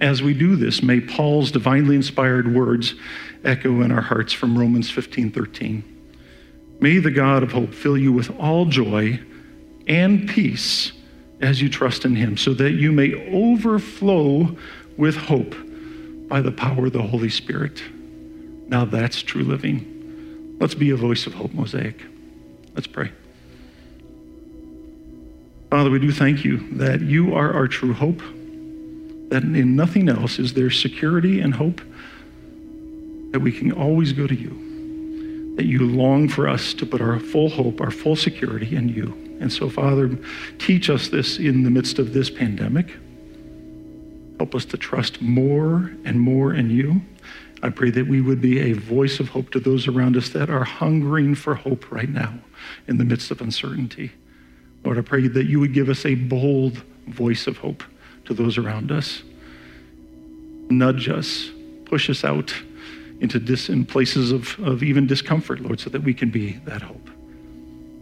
As 0.01 0.23
we 0.23 0.35
do 0.35 0.57
this, 0.57 0.83
may 0.83 1.01
Paul's 1.01 1.51
divinely 1.51 1.97
inspired 1.97 2.55
words 2.55 2.95
echo 3.45 3.81
in 3.83 3.91
our 3.91 4.01
hearts 4.01 4.33
from 4.33 4.59
Romans 4.59 4.91
15:13. 4.91 5.83
May 6.81 6.99
the 6.99 7.11
God 7.11 7.43
of 7.43 7.53
hope 7.53 7.75
fill 7.75 7.99
you 7.99 8.13
with 8.13 8.31
all 8.39 8.67
joy 8.67 9.21
and 9.87 10.29
peace 10.29 10.93
as 11.41 11.61
you 11.61 11.69
trust 11.69 12.05
in 12.05 12.17
him, 12.17 12.37
so 12.37 12.55
that 12.55 12.73
you 12.73 12.93
may 12.93 13.15
overflow 13.33 14.57
with 14.97 15.17
hope 15.17 15.55
by 16.29 16.41
the 16.41 16.53
power 16.53 16.87
of 16.87 16.93
the 16.93 17.03
Holy 17.03 17.31
Spirit. 17.31 17.83
Now 18.69 18.85
that's 18.85 19.23
true 19.23 19.43
living. 19.43 20.57
Let's 20.61 20.75
be 20.75 20.91
a 20.91 20.97
voice 20.97 21.27
of 21.27 21.35
hope, 21.35 21.55
Mosaic. 21.55 22.05
Let's 22.75 22.87
pray. 22.87 23.11
Father, 25.71 25.91
we 25.91 25.99
do 25.99 26.13
thank 26.13 26.45
you 26.45 26.59
that 26.77 27.01
you 27.01 27.35
are 27.35 27.53
our 27.53 27.69
true 27.69 27.93
hope, 27.93 28.21
that 29.31 29.43
in 29.43 29.77
nothing 29.77 30.09
else 30.09 30.39
is 30.39 30.55
there 30.55 30.71
security 30.71 31.41
and 31.41 31.55
hope, 31.55 31.81
that 33.33 33.41
we 33.41 33.53
can 33.53 33.73
always 33.73 34.13
go 34.13 34.27
to 34.27 34.35
you, 34.35 35.55
that 35.57 35.67
you 35.67 35.81
long 35.81 36.29
for 36.29 36.49
us 36.49 36.73
to 36.75 36.87
put 36.87 37.01
our 37.01 37.21
full 37.21 37.51
hope, 37.51 37.81
our 37.81 37.91
full 37.91 38.17
security 38.17 38.75
in 38.75 38.89
you. 38.89 39.13
And 39.41 39.53
so, 39.53 39.69
Father, 39.69 40.19
teach 40.59 40.91
us 40.91 41.09
this 41.09 41.39
in 41.39 41.63
the 41.63 41.71
midst 41.71 41.99
of 41.99 42.13
this 42.13 42.31
pandemic. 42.31 42.97
Help 44.39 44.55
us 44.55 44.65
to 44.67 44.77
trust 44.77 45.21
more 45.21 45.93
and 46.05 46.21
more 46.21 46.55
in 46.55 46.71
you. 46.71 47.03
I 47.63 47.71
pray 47.71 47.91
that 47.91 48.07
we 48.07 48.21
would 48.21 48.41
be 48.41 48.61
a 48.61 48.73
voice 48.73 49.19
of 49.19 49.31
hope 49.31 49.51
to 49.51 49.61
those 49.61 49.89
around 49.89 50.17
us 50.17 50.29
that 50.31 50.49
are 50.49 50.65
hungering 50.65 51.35
for 51.35 51.57
hope 51.57 51.91
right 51.91 52.09
now 52.09 52.35
in 52.87 52.99
the 52.99 53.05
midst 53.05 53.33
of 53.33 53.41
uncertainty. 53.41 54.13
Lord, 54.85 54.97
I 54.97 55.03
pray 55.03 55.27
that 55.27 55.47
you 55.47 55.59
would 55.59 55.75
give 55.75 55.89
us 55.89 56.07
a 56.07 56.15
bold 56.15 56.85
voice 57.09 57.49
of 57.49 57.59
hope 57.59 57.83
to 58.27 58.35
those 58.35 58.59
around 58.59 58.93
us. 58.93 59.23
Nudge 60.71 61.09
us, 61.09 61.51
push 61.87 62.09
us 62.09 62.25
out 62.25 62.55
into 63.21 63.41
dis- 63.41 63.69
in 63.69 63.85
places 63.85 64.31
of, 64.31 64.59
of 64.61 64.85
even 64.85 65.09
discomfort, 65.09 65.61
Lord, 65.61 65.81
so 65.81 65.91
that 65.91 66.03
we 66.03 66.15
can 66.15 66.31
be 66.31 66.53
that 66.65 66.83
hope. 66.83 67.11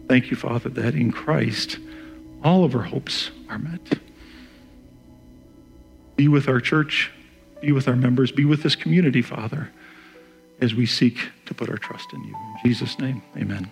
Thank 0.07 0.29
you, 0.29 0.37
Father, 0.37 0.69
that 0.69 0.93
in 0.93 1.11
Christ 1.11 1.79
all 2.43 2.63
of 2.63 2.75
our 2.75 2.83
hopes 2.83 3.31
are 3.49 3.57
met. 3.57 3.99
Be 6.17 6.27
with 6.27 6.49
our 6.49 6.59
church, 6.59 7.11
be 7.61 7.71
with 7.71 7.87
our 7.87 7.95
members, 7.95 8.31
be 8.31 8.43
with 8.43 8.63
this 8.63 8.75
community, 8.75 9.21
Father, 9.21 9.71
as 10.59 10.75
we 10.75 10.85
seek 10.85 11.29
to 11.45 11.53
put 11.53 11.69
our 11.69 11.77
trust 11.77 12.11
in 12.11 12.23
you. 12.25 12.35
In 12.35 12.69
Jesus' 12.69 12.99
name, 12.99 13.21
amen. 13.37 13.71